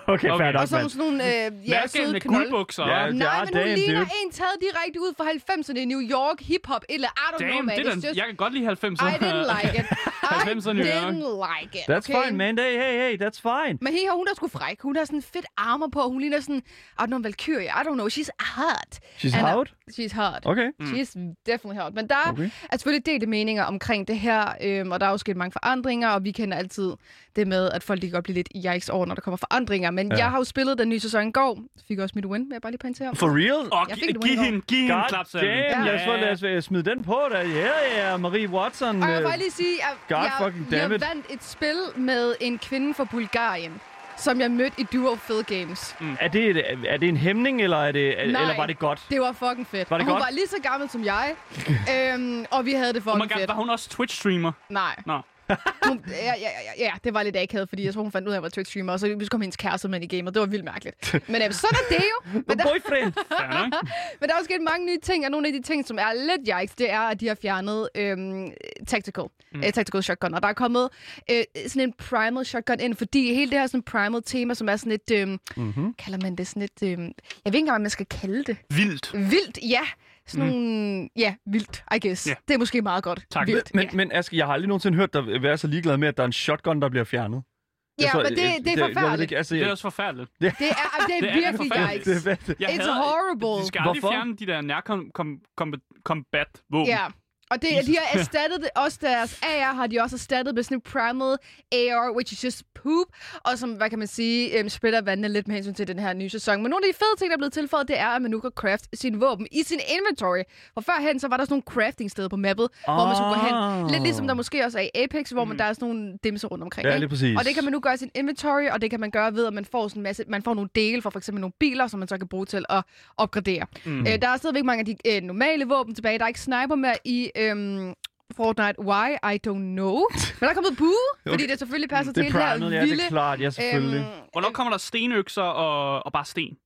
Okay, 0.06 0.28
Okay. 0.34 0.38
fair 0.38 0.46
Og 0.46 0.52
nok, 0.52 0.68
så 0.68 0.88
sådan 0.88 0.90
nogle 0.98 1.24
øh, 1.46 1.68
ja, 1.68 1.82
er 1.82 1.86
søde 1.86 2.02
galt 2.02 2.12
med 2.12 2.20
knold. 2.20 2.36
guldbukser? 2.50 2.86
Ja, 2.86 3.10
Nej, 3.10 3.36
er 3.40 3.44
men 3.44 3.48
hun 3.54 3.62
damn, 3.62 3.74
ligner 3.74 3.98
dude. 4.00 4.10
en 4.24 4.30
taget 4.30 4.56
direkte 4.66 5.00
ud 5.00 5.12
fra 5.18 5.24
90'erne 5.24 5.78
i 5.78 5.84
New 5.84 6.00
York, 6.16 6.40
hip-hop, 6.40 6.82
eller 6.88 7.08
I 7.08 7.34
don't 7.34 7.38
know, 7.38 7.48
Damn, 7.50 7.66
man. 7.66 7.76
det 7.78 7.86
er 7.86 7.90
da, 7.90 7.94
just, 7.94 8.16
jeg 8.18 8.26
kan 8.26 8.36
godt 8.36 8.52
lide 8.54 8.66
90'erne. 8.68 9.06
I 9.12 9.16
didn't 9.24 9.46
like 9.56 9.74
it. 9.80 9.86
I 10.34 10.36
90'erne 10.50 10.72
New 10.72 10.86
York. 10.86 11.04
didn't 11.04 11.32
like 11.50 11.72
it. 11.80 11.84
That's 11.92 12.06
okay? 12.10 12.24
fine, 12.24 12.36
man. 12.42 12.58
Hey, 12.58 12.72
hey, 12.84 12.94
hey, 13.04 13.12
that's 13.22 13.38
fine. 13.50 13.74
Men 13.80 13.92
her, 13.92 14.16
hun 14.16 14.26
er 14.30 14.34
sgu 14.36 14.48
fræk. 14.48 14.78
Hun 14.82 14.96
har 14.96 15.04
sådan 15.04 15.22
fedt 15.22 15.46
armor 15.56 15.88
på. 15.96 16.00
Hun 16.08 16.20
ligner 16.20 16.40
sådan, 16.40 16.62
I 16.98 17.02
don't 17.02 17.06
know, 17.06 17.22
Valkyrie. 17.22 17.66
I 17.66 17.82
don't 17.86 17.94
know. 18.00 18.08
She's 18.08 18.30
hot. 18.40 18.90
She's 19.22 19.34
uh, 19.42 19.48
hot? 19.48 19.68
She's 19.90 20.12
hot. 20.12 20.42
Okay. 20.44 20.68
She's 20.82 21.14
definitely 21.46 21.78
hot. 21.82 21.94
Men 21.94 22.08
der 22.08 22.30
Okay. 22.30 22.50
er 22.72 22.76
selvfølgelig 22.76 23.06
delte 23.06 23.26
meninger 23.26 23.64
omkring 23.64 24.08
det 24.08 24.18
her, 24.18 24.44
øhm, 24.62 24.90
og 24.92 25.00
der 25.00 25.06
er 25.06 25.10
jo 25.10 25.18
sket 25.18 25.36
mange 25.36 25.52
forandringer, 25.52 26.08
og 26.08 26.24
vi 26.24 26.30
kender 26.32 26.56
altid 26.56 26.92
det 27.36 27.46
med, 27.48 27.70
at 27.70 27.82
folk 27.82 28.00
kan 28.00 28.10
godt 28.10 28.24
blive 28.24 28.34
lidt 28.34 28.48
yikes 28.56 28.88
over, 28.88 29.06
når 29.06 29.14
der 29.14 29.22
kommer 29.22 29.36
forandringer. 29.36 29.90
Men 29.90 30.08
Ja. 30.12 30.16
jeg 30.16 30.30
har 30.30 30.38
jo 30.38 30.44
spillet 30.44 30.78
den 30.78 30.88
nye 30.88 31.00
sæson 31.00 31.28
i 31.28 31.32
går. 31.32 31.58
Fik 31.88 31.98
også 31.98 32.12
mit 32.16 32.26
win, 32.26 32.40
vil 32.42 32.48
jeg 32.52 32.62
bare 32.62 32.72
lige 32.72 32.78
pointere. 32.78 33.16
For 33.16 33.26
real? 33.36 33.72
Og 33.72 33.86
Jeg 33.88 33.98
fik 33.98 34.08
giv 34.22 34.32
i 34.32 34.36
hende, 34.44 34.60
giv 34.60 34.78
hende 34.78 35.04
klap 35.08 35.26
damn, 35.32 35.44
Ja. 35.46 35.84
lad 35.84 35.94
os, 35.94 36.20
lad 36.20 36.30
os 36.32 36.42
øh, 36.42 36.62
smide 36.62 36.82
den 36.90 37.04
på 37.04 37.18
da. 37.32 37.38
Ja, 37.38 37.44
yeah, 37.44 37.96
ja, 37.96 38.16
Marie 38.16 38.48
Watson. 38.48 39.02
Og 39.02 39.08
jeg 39.08 39.16
vil 39.16 39.22
øh, 39.24 39.28
bare 39.30 39.38
lige 39.38 39.50
sige, 39.50 39.76
at 39.82 39.96
God 40.08 40.18
jeg, 40.18 40.32
fucking 40.42 40.66
jeg 40.70 40.84
it. 40.94 41.00
vandt 41.08 41.26
et 41.30 41.44
spil 41.44 41.76
med 41.96 42.34
en 42.40 42.58
kvinde 42.58 42.94
fra 42.94 43.04
Bulgarien, 43.04 43.80
som 44.16 44.40
jeg 44.40 44.50
mødte 44.50 44.80
i 44.80 44.86
Duo 44.92 45.14
Field 45.16 45.44
Games. 45.44 45.96
Er 46.20 46.28
det, 46.28 46.44
et- 46.50 46.64
er 46.88 46.96
det 46.96 47.08
en 47.08 47.16
hæmning, 47.16 47.62
eller, 47.62 47.76
er 47.76 47.92
det, 47.92 48.14
Nej. 48.16 48.22
eller 48.42 48.56
var 48.56 48.66
det 48.66 48.78
godt? 48.78 49.02
Det 49.10 49.20
var 49.20 49.32
fucking 49.32 49.66
fedt. 49.66 49.90
Var 49.90 49.98
det 49.98 50.06
og 50.06 50.12
hun 50.12 50.20
godt? 50.20 50.26
var 50.26 50.30
lige 50.34 50.46
så 50.48 50.56
gammel 50.62 50.90
som 50.90 51.04
jeg, 51.04 51.34
øhm, 52.14 52.44
og 52.50 52.64
vi 52.66 52.72
havde 52.72 52.92
det 52.92 52.96
Oh 52.96 53.02
fucking 53.02 53.16
my 53.24 53.28
god, 53.32 53.38
fedt. 53.38 53.48
var 53.48 53.54
hun 53.54 53.70
også 53.70 53.88
Twitch-streamer? 53.90 54.50
Nej. 54.68 54.96
Nå. 55.06 55.20
Hun, 55.86 56.04
ja, 56.08 56.24
ja, 56.24 56.34
ja, 56.40 56.72
ja, 56.78 56.90
det 57.04 57.14
var 57.14 57.22
lidt 57.22 57.36
akavet, 57.36 57.68
fordi 57.68 57.84
jeg 57.84 57.94
tror, 57.94 58.02
hun 58.02 58.12
fandt 58.12 58.28
ud 58.28 58.32
af, 58.32 58.36
at 58.36 58.42
jeg 58.42 58.42
var 58.42 58.62
Twitch-streamer, 58.62 58.92
og 58.92 59.00
så 59.00 59.28
kom 59.30 59.40
hendes 59.40 59.56
kæreste 59.56 59.88
med 59.88 60.02
i 60.02 60.16
gamet. 60.16 60.34
Det 60.34 60.40
var 60.40 60.46
vildt 60.46 60.64
mærkeligt. 60.64 61.14
Men 61.28 61.42
øh, 61.42 61.52
sådan 61.52 61.78
er 61.90 61.96
det 61.96 62.04
jo. 62.04 62.32
Men 62.48 62.58
der, 62.58 62.64
Boyfriend. 62.64 63.12
Men 64.20 64.28
der 64.28 64.34
er 64.34 64.38
jo 64.38 64.44
sket 64.44 64.62
mange 64.62 64.86
nye 64.86 64.98
ting, 65.02 65.24
og 65.24 65.30
nogle 65.30 65.46
af 65.46 65.52
de 65.52 65.62
ting, 65.62 65.86
som 65.86 65.98
er 65.98 66.12
lidt 66.12 66.48
yikes, 66.60 66.74
det 66.74 66.90
er, 66.90 67.00
at 67.00 67.20
de 67.20 67.28
har 67.28 67.34
fjernet 67.42 67.88
øhm, 67.94 68.50
tactical, 68.86 69.24
mm. 69.52 69.58
øh, 69.58 69.72
tactical 69.72 70.02
shotgun. 70.02 70.34
Og 70.34 70.42
der 70.42 70.48
er 70.48 70.52
kommet 70.52 70.88
øh, 71.30 71.42
sådan 71.66 71.88
en 71.88 71.92
primal 71.92 72.44
shotgun 72.44 72.80
ind, 72.80 72.94
fordi 72.94 73.34
hele 73.34 73.50
det 73.50 73.58
her 73.58 73.66
sådan 73.66 73.82
primal 73.82 74.22
tema, 74.22 74.54
som 74.54 74.68
er 74.68 74.76
sådan 74.76 74.92
et, 74.92 75.10
øhm, 75.12 75.38
mm-hmm. 75.56 75.94
kalder 75.94 76.18
man 76.22 76.36
det 76.36 76.46
sådan 76.46 76.62
et, 76.62 76.82
øhm, 76.82 77.02
jeg 77.02 77.12
ved 77.44 77.54
ikke 77.54 77.58
engang, 77.58 77.74
hvad 77.74 77.84
man 77.84 77.90
skal 77.90 78.06
kalde 78.06 78.44
det. 78.44 78.56
Vildt. 78.70 79.12
Vildt, 79.14 79.58
ja. 79.70 79.82
Sådan 80.26 80.46
nogle, 80.46 81.08
ja, 81.16 81.34
vildt, 81.46 81.84
I 81.94 81.98
guess. 82.08 82.26
Ja. 82.28 82.34
Det 82.48 82.54
er 82.54 82.58
måske 82.58 82.82
meget 82.82 83.04
godt. 83.04 83.24
Tak. 83.30 83.46
Vildt, 83.46 83.74
Men, 83.74 83.84
ja. 83.84 83.90
men 83.96 84.12
Aske, 84.12 84.36
jeg 84.36 84.46
har 84.46 84.52
aldrig 84.52 84.68
nogensinde 84.68 84.96
hørt 84.98 85.14
dig 85.14 85.42
være 85.42 85.58
så 85.58 85.66
ligeglad 85.66 85.96
med, 85.96 86.08
at 86.08 86.16
der 86.16 86.22
er 86.22 86.26
en 86.26 86.32
shotgun, 86.32 86.82
der 86.82 86.88
bliver 86.88 87.04
fjernet. 87.04 87.42
Ja, 88.00 88.08
tror- 88.12 88.22
men 88.22 88.30
det, 88.30 88.38
det 88.38 88.46
er 88.46 88.50
jeg 88.86 88.94
forfærdeligt. 88.94 89.22
ikke, 89.22 89.36
altså, 89.36 89.54
Det 89.54 89.60
er 89.60 89.64
jeg- 89.64 89.72
også 89.72 89.82
forfærdeligt. 89.82 90.30
Det 90.40 90.46
er, 90.46 90.50
det 90.58 90.66
er, 90.70 90.74
Det 91.08 91.18
er 91.28 91.32
virkelig 91.34 91.56
forfærdeligt. 91.56 92.06
yikes. 92.08 92.22
det, 92.24 92.32
er 92.48 92.54
Jeg 92.60 92.68
It's 92.68 92.92
horrible. 92.92 93.62
De 93.62 93.66
skal 93.66 93.78
aldrig 93.80 94.00
Hvorfor? 94.00 94.14
fjerne 94.14 94.36
de 94.36 94.46
der 94.46 94.60
nærkombat-våben. 94.60 96.86
Ja. 96.86 97.06
Og 97.50 97.62
det, 97.62 97.70
de 97.86 97.96
har 97.96 98.18
erstattet 98.18 98.60
det, 98.60 98.70
også 98.76 98.98
deres 99.02 99.40
AR 99.42 99.74
har 99.74 99.86
de 99.86 100.00
også 100.00 100.16
erstattet 100.16 100.54
med 100.54 100.62
sådan 100.62 100.76
en 100.76 100.80
primal 100.80 101.36
AR, 101.72 102.14
which 102.16 102.32
is 102.32 102.44
just 102.44 102.62
poop, 102.74 103.06
og 103.44 103.58
som, 103.58 103.70
hvad 103.70 103.90
kan 103.90 103.98
man 103.98 104.08
sige, 104.08 104.58
øhm, 104.58 104.68
splitter 104.68 105.02
vandene 105.02 105.28
lidt 105.28 105.48
med 105.48 105.54
hensyn 105.54 105.74
til 105.74 105.88
den 105.88 105.98
her 105.98 106.12
nye 106.12 106.28
sæson. 106.28 106.62
Men 106.62 106.70
nogle 106.70 106.86
af 106.86 106.92
de 106.92 106.98
fede 106.98 107.16
ting, 107.18 107.30
der 107.30 107.34
er 107.34 107.38
blevet 107.38 107.52
tilføjet, 107.52 107.88
det 107.88 107.98
er, 107.98 108.06
at 108.06 108.22
man 108.22 108.30
nu 108.30 108.40
kan 108.40 108.50
craft 108.54 108.86
sin 108.94 109.20
våben 109.20 109.46
i 109.52 109.62
sin 109.62 109.80
inventory. 109.98 110.42
For 110.74 110.80
førhen, 110.80 111.20
så 111.20 111.28
var 111.28 111.36
der 111.36 111.44
sådan 111.44 111.52
nogle 111.52 111.62
crafting 111.62 112.10
steder 112.10 112.28
på 112.28 112.36
mappet, 112.36 112.68
oh. 112.88 112.94
hvor 112.94 113.06
man 113.06 113.16
skulle 113.16 113.34
gå 113.34 113.40
hen. 113.46 113.90
Lidt 113.90 114.02
ligesom 114.02 114.26
der 114.26 114.34
måske 114.34 114.64
også 114.64 114.78
er 114.78 114.82
i 114.82 114.90
Apex, 114.94 115.30
hvor 115.30 115.44
man, 115.44 115.58
der 115.58 115.64
er 115.64 115.72
sådan 115.72 115.88
nogle 115.88 116.18
dimser 116.24 116.48
rundt 116.48 116.64
omkring. 116.64 116.88
Ja, 116.88 116.96
lige 116.96 117.08
præcis. 117.08 117.38
Og 117.38 117.44
det 117.44 117.54
kan 117.54 117.64
man 117.64 117.72
nu 117.72 117.80
gøre 117.80 117.94
i 117.94 117.96
sin 117.96 118.10
inventory, 118.14 118.66
og 118.70 118.80
det 118.80 118.90
kan 118.90 119.00
man 119.00 119.10
gøre 119.10 119.34
ved, 119.34 119.46
at 119.46 119.52
man 119.52 119.64
får 119.64 119.88
sådan 119.88 120.00
en 120.00 120.02
masse, 120.02 120.24
man 120.28 120.42
får 120.42 120.54
nogle 120.54 120.70
dele 120.74 121.02
fra 121.02 121.10
for 121.10 121.18
eksempel 121.18 121.40
nogle 121.40 121.52
biler, 121.60 121.86
som 121.86 121.98
man 121.98 122.08
så 122.08 122.18
kan 122.18 122.28
bruge 122.28 122.46
til 122.46 122.64
at 122.68 122.82
opgradere. 123.16 123.66
Mm. 123.84 124.00
Øh, 124.00 124.06
der 124.22 124.28
er 124.28 124.36
stadigvæk 124.36 124.64
mange 124.64 124.80
af 124.80 124.86
de 124.86 124.96
øh, 125.16 125.22
normale 125.22 125.64
våben 125.64 125.94
tilbage. 125.94 126.18
Der 126.18 126.24
er 126.24 126.28
ikke 126.28 126.40
sniper 126.40 126.74
mere 126.74 126.96
i 127.04 127.30
øhm, 127.36 127.94
Fortnite. 128.36 128.80
Why? 128.80 129.08
I 129.34 129.38
don't 129.46 129.64
know. 129.78 129.94
Men 130.40 130.40
der 130.40 130.48
er 130.48 130.54
kommet 130.54 130.76
boo, 130.78 130.92
fordi 131.22 131.34
Okay. 131.34 131.48
det 131.50 131.58
selvfølgelig 131.58 131.90
passer 131.90 132.12
Det 132.12 132.24
til 132.24 132.32
det 132.32 132.42
her 132.42 132.48
ja, 132.48 132.54
vilde... 132.56 132.96
det 132.96 133.04
er 133.04 133.08
klart, 133.08 133.40
ja, 133.40 133.50
selvfølgelig. 133.50 134.00
øhm, 134.00 134.28
Hvornår 134.32 134.50
kommer 134.50 134.70
der 134.70 134.78
stenøkser 134.78 135.42
og, 135.42 136.06
og 136.06 136.12
bare 136.12 136.24
sten? 136.24 136.56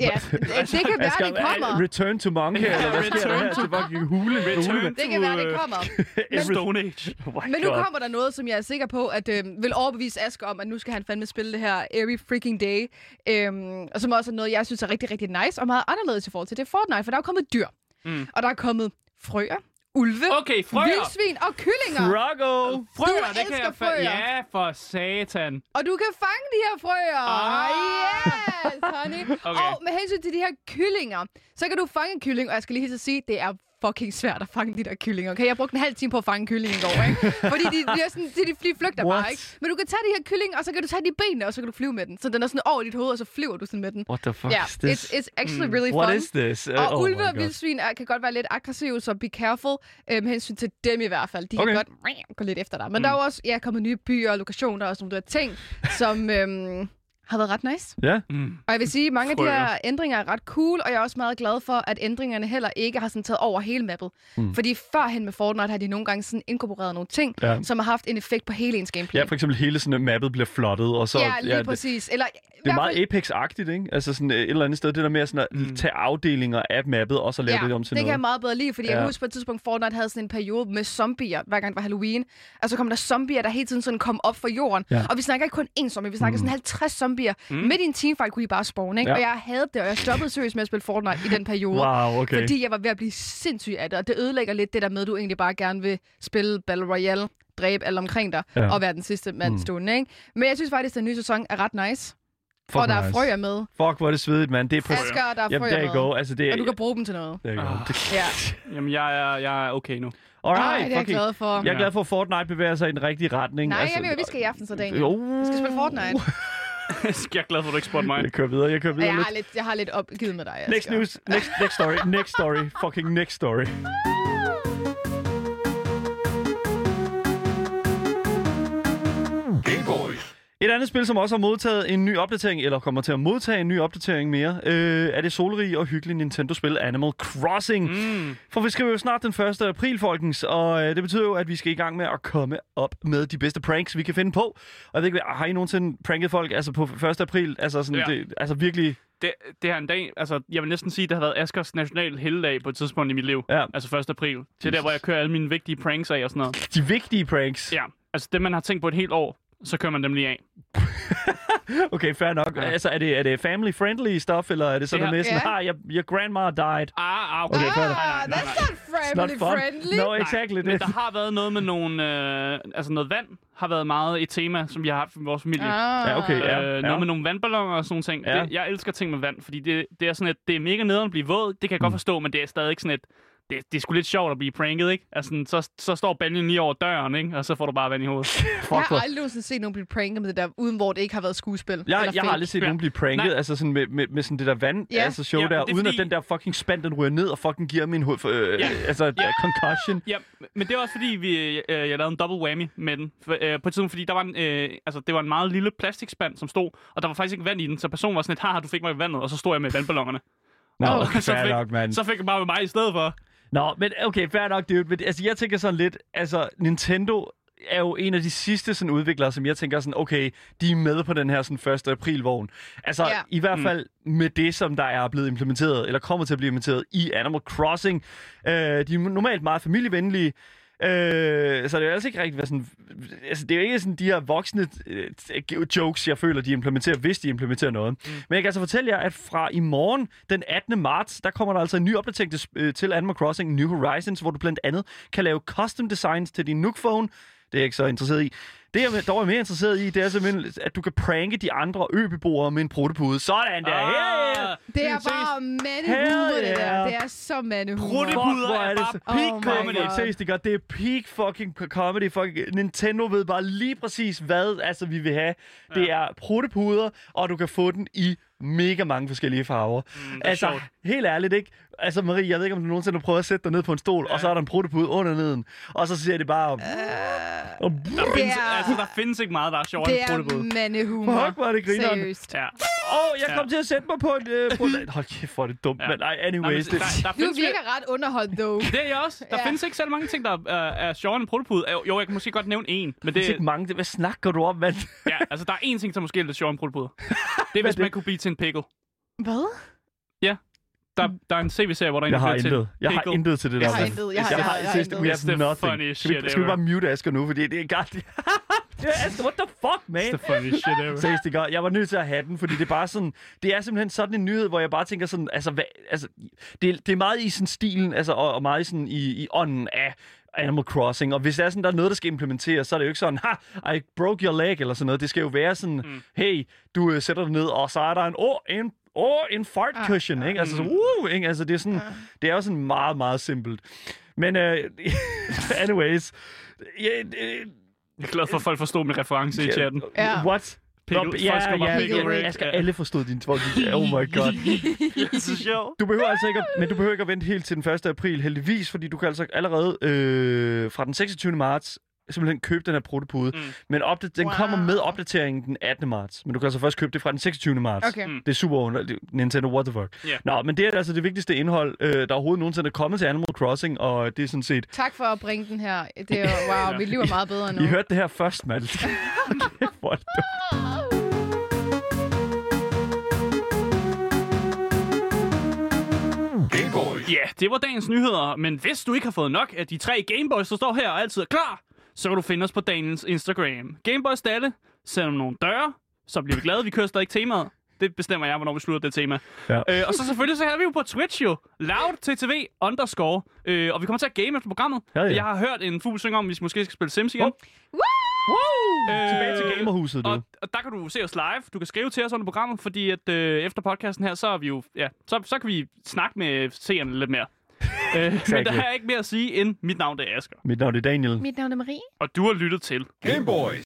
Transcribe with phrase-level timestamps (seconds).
[0.00, 1.66] ja, det, det kan være, Asger, det kommer.
[1.66, 3.78] er- Return to Monkey, eller hvad sker der Return her?
[3.78, 4.46] er fucking hule.
[4.46, 4.88] Return hule.
[4.94, 5.76] Det kan være, det kommer.
[6.32, 7.14] The Stone Age.
[7.26, 10.20] Oh Men nu kommer der noget, som jeg er sikker på, at øh, vil overbevise
[10.20, 12.86] Asger om, at nu skal han fandme spille det her every freaking day.
[13.28, 16.26] Øhm, og som også er noget, jeg synes er rigtig, rigtig nice og meget anderledes
[16.26, 17.66] i forhold til det Fortnite, for der er kommet dyr.
[18.04, 18.26] Mm.
[18.34, 18.92] Og der er kommet
[19.24, 19.56] frøer,
[19.94, 20.84] ulve, Okay, frøer.
[20.86, 22.04] vildsvin og kyllinger.
[22.12, 22.52] Froggo!
[22.96, 24.02] Frøer, Du det kan jeg frøer.
[24.02, 25.62] Ja, for satan.
[25.74, 27.24] Og du kan fange de her frøer.
[27.28, 27.70] Ah.
[28.66, 29.22] Yes, honey.
[29.48, 29.60] Okay.
[29.62, 31.24] Og med hensyn til de her kyllinger,
[31.56, 33.52] så kan du fange en kylling, og jeg skal lige at sige, det er
[33.86, 35.32] fucking svært at fange de der kyllinger.
[35.32, 37.36] Okay, jeg brugte en halv time på at fange en kylling i går, ikke?
[37.52, 39.22] Fordi de, de, er sådan, de, de, flygter What?
[39.22, 39.42] bare, ikke?
[39.60, 41.54] Men du kan tage de her kyllinger, og så kan du tage de benene, og
[41.54, 42.18] så kan du flyve med den.
[42.22, 44.04] Så den er sådan over dit hoved, og så flyver du sådan med den.
[44.10, 45.04] What the fuck Ja, is this?
[45.04, 46.16] it's, it's actually really What fun.
[46.16, 46.68] is this?
[46.68, 49.76] Uh, Og oh ulve og vildsvin er, kan godt være lidt aggressive, så be careful
[50.10, 51.46] øh, med hensyn til dem i hvert fald.
[51.48, 51.66] De Okay.
[51.66, 52.86] kan godt gå lidt efter dig.
[52.90, 53.02] Men mm.
[53.02, 55.52] der er jo også ja, kommet nye byer og lokationer og sådan nogle ting,
[55.98, 56.88] som øhm,
[57.32, 57.96] har været ret nice.
[58.02, 58.20] Ja.
[58.30, 58.52] Mm.
[58.66, 60.96] Og jeg vil sige, at mange af de her ændringer er ret cool, og jeg
[60.96, 64.10] er også meget glad for, at ændringerne heller ikke har sådan taget over hele mappet.
[64.36, 64.54] Mm.
[64.54, 67.62] Fordi førhen med Fortnite har de nogle gange sådan inkorporeret nogle ting, Ja.
[67.62, 69.20] som har haft en effekt på hele ens gameplay.
[69.20, 71.18] Ja, for eksempel hele sådan, at mappet bliver flottet, og så...
[71.18, 72.08] ja, lige det, præcis.
[72.12, 72.26] Eller,
[72.64, 73.84] det er meget Apex-agtigt, ikke?
[73.92, 75.76] Altså sådan øh, et eller andet sted, det der med at, sådan at Mm.
[75.76, 78.20] tage afdelinger af mappet, og så lave ja, det om til det kan jeg noget.
[78.20, 78.92] meget bedre lide, fordi ja.
[78.94, 78.98] Ja.
[78.98, 81.76] jeg husker på et tidspunkt, Fortnite havde sådan en periode med zombier, hver gang det
[81.76, 82.24] var Halloween.
[82.62, 84.84] Altså kom der zombier, der hele tiden sådan kom op fra jorden.
[84.90, 85.02] Ja.
[85.10, 86.38] Og vi snakker ikke kun én zombie, vi snakker Mm.
[86.38, 87.21] sådan 50 zombier.
[87.50, 87.56] Mm.
[87.56, 87.62] Mm.
[87.62, 89.10] Midt i en teamfight kunne de bare spawn, ikke?
[89.10, 89.14] Ja.
[89.14, 91.80] Og jeg havde det, og jeg stoppede seriøst med at spille Fortnite i den periode.
[91.86, 92.36] Wow, okay.
[92.40, 94.88] Fordi jeg var ved at blive sindssyg af det, og det ødelægger lidt det der
[94.88, 98.72] med, at du egentlig bare gerne vil spille Battle Royale, dræbe alle omkring dig, Ja.
[98.74, 99.58] og være den sidste mand Mm.
[99.58, 100.10] stående, ikke?
[100.34, 102.16] Men jeg synes faktisk, at den nye sæson er ret nice.
[102.70, 103.12] Fuck og der er nice.
[103.12, 103.58] frøer med.
[103.76, 104.68] Fuck, hvor er det svedigt, mand.
[104.70, 104.92] Det er på...
[104.92, 105.92] Asker, der er Jamen, frøer there med.
[105.92, 106.12] go.
[106.14, 106.52] Altså, det er...
[106.52, 107.40] Og du kan bruge dem til noget.
[107.44, 107.68] There you go.
[107.68, 107.88] Ah.
[107.88, 108.12] Det...
[108.18, 108.24] Ja,
[108.74, 110.10] Jamen, jeg er, jeg er okay nu.
[110.44, 111.62] Alright, Ej, det er jeg glad for.
[111.64, 113.68] Jeg er glad for, at Fortnite bevæger sig i den rigtige retning.
[113.68, 114.98] Nej, altså, jeg ved, vi skal i aften så, Daniel.
[115.00, 115.10] Jo.
[115.12, 116.20] Vi skal spille Fortnite.
[117.34, 118.22] jeg er glad for, at du ikke spurgte mig.
[118.22, 119.26] Jeg kører videre, jeg kører videre jeg lidt.
[119.26, 120.70] har lidt, jeg har lidt opgivet med dig, Asger.
[120.74, 123.64] Next news, next, next story, next story, fucking next story.
[130.62, 133.60] Et andet spil, som også har modtaget en ny opdatering, eller kommer til at modtage
[133.60, 137.90] en ny opdatering mere, øh, er det solrige og hyggelige Nintendo-spil Animal Crossing.
[137.90, 138.36] Mm.
[138.50, 139.62] For vi skriver jo snart den 1.
[139.62, 142.58] april, folkens, og øh, det betyder jo, at vi skal i gang med at komme
[142.76, 144.40] op med de bedste pranks, vi kan finde på.
[144.40, 147.20] Og jeg ved ikke, har I nogensinde pranket folk altså på 1.
[147.20, 147.56] april?
[147.58, 148.14] Altså, sådan, Ja.
[148.14, 148.96] det, altså virkelig...
[149.22, 152.18] Det, det er en dag, altså jeg vil næsten sige, det har været Askers national
[152.18, 153.42] helligdag på et tidspunkt i mit liv.
[153.48, 153.64] Ja.
[153.74, 154.10] Altså 1.
[154.10, 154.38] april.
[154.60, 156.68] Til der, hvor jeg kører alle mine vigtige pranks af og sådan noget.
[156.74, 157.72] De vigtige pranks.
[157.72, 157.82] Ja,
[158.14, 160.38] altså det, man har tænkt på et helt år, så kører man dem lige af.
[161.92, 162.56] Okay, fair nok.
[162.56, 162.60] Ja.
[162.62, 165.50] Altså, er det, er det family-friendly stuff, eller er det sådan noget med sådan, her-
[165.50, 166.86] ah, your, your grandma died?
[166.96, 167.56] Ah, ah okay.
[167.58, 167.90] Okay, fair Ah.
[167.90, 169.48] Nej, nej, nej, that's not It's not family fun.
[169.58, 169.96] friendly.
[169.98, 170.54] No, Nej, exactly.
[170.56, 170.80] Men Det.
[170.80, 171.94] der har været noget med nogle,
[172.52, 175.42] øh, altså noget vand har været meget et tema, som vi har haft i vores
[175.42, 175.64] familie.
[175.66, 176.08] Ah.
[176.08, 176.62] Ja, okay, ja.
[176.76, 178.24] Øh, noget med nogle vandballoner og sådan ting.
[178.26, 178.40] Ja.
[178.42, 180.82] Det, jeg elsker ting med vand, fordi det, det er sådan, at det er mega
[180.82, 181.52] nederen at blive våd.
[181.52, 181.98] Det kan jeg godt Mm.
[181.98, 183.00] forstå, men det er stadig sådan et...
[183.50, 185.06] Det, det er sgu lidt sjovt at blive pranket, ikke?
[185.12, 187.36] Altså, så, så står baljen lige over døren, ikke?
[187.36, 188.36] Og så får du bare vand i hovedet.
[188.44, 188.96] Jeg Fuck, har hvor...
[188.98, 191.36] aldrig nogensinde set nogen blive pranket med det der, uden hvor det ikke har været
[191.36, 191.84] skuespil.
[191.88, 192.64] Jeg, eller jeg har aldrig set Ja.
[192.64, 193.34] nogen blive pranket, Nej.
[193.36, 194.98] altså sådan med, med, med sådan det der vand, Ja.
[195.02, 197.28] altså show Ja, der, er uden fordi- at den der fucking spand, den ryger ned
[197.28, 198.68] og fucking giver min hoved, øh, Ja.
[198.86, 199.12] altså Ja.
[199.18, 199.30] ja.
[199.42, 200.02] concussion.
[200.06, 200.16] Ja,
[200.56, 203.12] men det var også fordi, vi, øh, jeg lavede en double whammy med den.
[203.24, 205.52] For, øh, på et tidspunkt, fordi der var en, øh, altså, det var en meget
[205.52, 208.22] lille plastikspand, som stod, og der var faktisk ikke vand i den, så personen var
[208.22, 210.20] sådan et, haha, du fik mig i vandet, og så stod jeg med vandballonerne.
[210.80, 210.98] Nå, Åh.
[211.00, 211.92] okay, Så fik- nok, mand.
[211.92, 213.14] Så fik jeg bare med mig i stedet for.
[213.52, 214.84] Nå, men okay, fair nok, dude.
[214.84, 217.30] Men, altså, jeg tænker sådan lidt, altså, Nintendo
[217.70, 220.76] er jo en af de sidste sådan, udviklere, som jeg tænker sådan, okay, de er
[220.76, 221.88] med på den her sådan 1.
[221.88, 222.50] april-vogn.
[222.84, 223.20] Altså, Ja.
[223.28, 223.64] i hvert Mm.
[223.64, 227.10] fald med det, som der er blevet implementeret, eller kommer til at blive implementeret i
[227.12, 228.02] Animal Crossing.
[228.46, 230.32] Øh, de er normalt meget familievenlige,
[230.82, 232.66] Øh, så det er altså ikke rigtig sådan...
[233.28, 235.10] Altså, det er jo ikke sådan de her voksne øh,
[235.76, 237.90] jokes, jeg føler, de implementerer, hvis de implementerer noget.
[237.90, 238.12] Mm.
[238.12, 240.78] Men jeg kan altså fortælle jer, at fra i morgen, den 18.
[240.78, 244.20] marts, der kommer der altså en ny opdatering til, øh, til Animal Crossing New Horizons,
[244.20, 247.08] hvor du blandt andet kan lave custom designs til din Nook Phone.
[247.52, 248.32] Det er jeg ikke så interesseret i.
[248.74, 251.52] Det, jeg dog er mere interesseret i, det er simpelthen, at du kan pranke de
[251.52, 253.20] andre øbeboere med en prottepude.
[253.20, 253.72] Sådan der!
[253.74, 254.56] Ah, Yeah!
[254.74, 255.08] Det er Ses.
[255.12, 256.84] bare mandehumor, det der.
[256.84, 257.88] Det er så mandehumor.
[257.88, 259.76] Prutte- Fuck, Puder hvor er er det bare så peak Oh comedy.
[259.96, 260.36] Seriøst, det gør.
[260.36, 262.12] Det er peak fucking comedy.
[262.12, 265.34] Fuck, Nintendo ved bare lige præcis, hvad altså, vi vil have.
[265.76, 265.80] Ja.
[265.80, 269.82] Det er prottepuder, og du kan få den i mega mange forskellige farver.
[270.12, 270.62] Mm, altså, sjovt.
[270.84, 271.50] helt ærligt, ikke?
[271.82, 273.72] Altså, Marie, jeg ved ikke, om du nogensinde har prøvet at sætte dig ned på
[273.72, 274.14] en stol, ja.
[274.14, 276.52] og så er der en prottepude under neden, og så ser det bare...
[276.52, 276.58] Øh,
[277.60, 280.10] og, Der Det findes, er- altså, der findes ikke meget, der er sjovere Det end
[280.10, 280.42] er pruttebud.
[280.54, 281.24] mandehumor.
[281.26, 281.98] Fuck, hvor er det grineren.
[281.98, 282.34] Seriøst.
[282.34, 282.44] Ja.
[282.44, 282.48] Åh,
[282.92, 283.48] oh, jeg kom Ja.
[283.48, 284.28] til at sætte mig på en...
[284.30, 284.88] Øh, på en...
[284.96, 285.88] Hold kæft, hvor er det dumt, Ja.
[285.88, 286.66] men ej, Nå, men anyways.
[286.66, 288.60] der, det, der Du findes virker ret underholdt, dog.
[288.60, 289.24] Det er jeg også.
[289.30, 289.46] Der Ja.
[289.46, 290.54] findes ikke så mange ting, der er,
[290.88, 291.64] er sjovere end prottepude.
[291.72, 293.74] Jo, Jo, jeg kan måske godt nævne en, men det er det, ikke mange.
[293.74, 294.74] Hvad snakker du om, mand?
[295.12, 296.88] ja, altså, der er en ting, der måske er lidt sjovere end prottepude.
[297.52, 297.82] Det er, hvis det?
[297.82, 298.62] man kunne blive til en pickle.
[299.18, 299.46] Hvad?
[300.96, 302.68] Der, der er en CV-serie, hvor der er en, Jeg der har bliver til intet.
[302.80, 303.12] Jeg har pickle.
[303.14, 303.66] intet til det der.
[303.66, 303.92] Jeg har mand.
[303.92, 304.14] intet.
[304.14, 304.98] Jeg har, Jeg har, har, jeg har intet.
[305.00, 305.70] we It's have the nothing.
[305.72, 306.56] funniest Skal vi, shit skal vi ever.
[306.56, 307.94] bare mute Asger nu, fordi det er godt.
[308.84, 310.02] Ja, Asger, what the fuck, man?
[310.02, 310.96] It's the funniest shit ever.
[311.00, 311.44] Seriøst, det gør.
[311.44, 313.90] Jeg var nødt til at have den, fordi det er bare sådan, det er simpelthen
[313.90, 316.08] sådan en nyhed, hvor jeg bare tænker sådan, altså, hvad, altså
[316.62, 319.26] det, det er meget i sådan stilen, altså, og, og meget i sådan i, i
[319.30, 319.94] ånden af
[320.34, 322.78] Animal Crossing, og hvis der er sådan, der er noget, der skal implementeres, så er
[322.78, 323.18] det jo ikke sådan,
[323.64, 325.00] ha, I broke your leg, eller sådan noget.
[325.00, 326.02] Det skal jo være sådan, mm.
[326.16, 329.44] hey, du øh, sætter dig ned, og så er der en, åh, en, åh, en
[329.44, 330.40] fart Ah, cushion, ikke?
[330.40, 331.28] Altså, så, uh, ikke?
[331.28, 331.80] Altså, det er sådan,
[332.22, 333.60] det er jo sådan meget, meget simpelt.
[334.16, 334.42] Men, uh,
[335.62, 336.12] anyways,
[336.80, 337.14] ja, det,
[337.98, 339.82] Jeg er glad for, at folk forstod min reference i chatten.
[339.98, 340.26] Ja.
[340.26, 340.58] What?
[340.90, 342.50] Pickle- ja, ja, ja, jeg skal Ja.
[342.50, 344.32] alle forstå din de- Oh my god.
[344.94, 345.80] Det er så sjovt.
[345.80, 347.86] Du behøver altså ikke at, men du behøver ikke at vente helt til den 1.
[347.86, 351.32] april, heldigvis, fordi du kan altså allerede øh, fra den 26.
[351.36, 351.78] marts
[352.10, 353.32] simpelthen købe den her protopude.
[353.34, 353.42] Mm.
[353.68, 354.34] Men opda- den Wow.
[354.34, 355.88] kommer med opdateringen den 18.
[355.88, 356.26] marts.
[356.26, 357.60] Men du kan altså først købe det fra den 26.
[357.60, 357.88] marts.
[357.88, 358.06] Okay.
[358.06, 358.20] Mm.
[358.26, 358.98] Det er super underligt.
[359.12, 360.08] Nintendo, what the fuck.
[360.10, 360.16] Ja.
[360.24, 363.06] Nå, men det er altså det vigtigste indhold, øh, der overhovedet nogensinde er kommet til
[363.06, 364.66] Animal Crossing, og det er sådan set...
[364.72, 365.84] Tak for at bringe den her.
[366.08, 366.28] Det er jo,
[366.70, 367.62] wow, mit liv er meget bedre nu.
[367.62, 368.62] I hørte det her først, mand.
[369.80, 370.22] Hvor er det dumt.
[377.10, 380.04] Ja, det var dagens nyheder, men hvis du ikke har fået nok af de tre
[380.16, 381.60] Gameboys, der står her og altid er klar,
[381.94, 383.76] så kan du finde os på Daniels Instagram.
[383.84, 384.52] Gameboys Dalle,
[384.84, 385.72] send om nogle døre,
[386.06, 386.64] så bliver vi glade.
[386.64, 387.48] Vi kører stadig temaet.
[387.80, 389.18] Det bestemmer jeg, hvornår vi slutter det tema.
[389.48, 389.56] Ja.
[389.68, 391.36] Øh, og så selvfølgelig så er vi jo på Twitch jo.
[391.60, 393.22] Loud TTV underscore.
[393.44, 394.82] Øh, og vi kommer til at game efter programmet.
[394.94, 395.14] Ja, ja.
[395.14, 397.24] Jeg har hørt en fugl synge om, at vi måske skal spille Sims igen.
[397.24, 397.32] Hop.
[398.90, 400.10] Øh, Tilbage til gamerhuset, du.
[400.10, 401.42] og, og der kan du se os live.
[401.52, 404.38] Du kan skrive til os under programmet, fordi at, øh, efter podcasten her, så er
[404.38, 407.26] vi jo, ja, så, så kan vi snakke med seerne lidt mere.
[407.96, 410.36] øh, men der er ikke mere at sige end mit navn det er Asger.
[410.44, 411.18] Mit navn er Daniel.
[411.22, 411.80] Mit navn er Marie.
[412.00, 413.60] Og du har lyttet til Game Boys.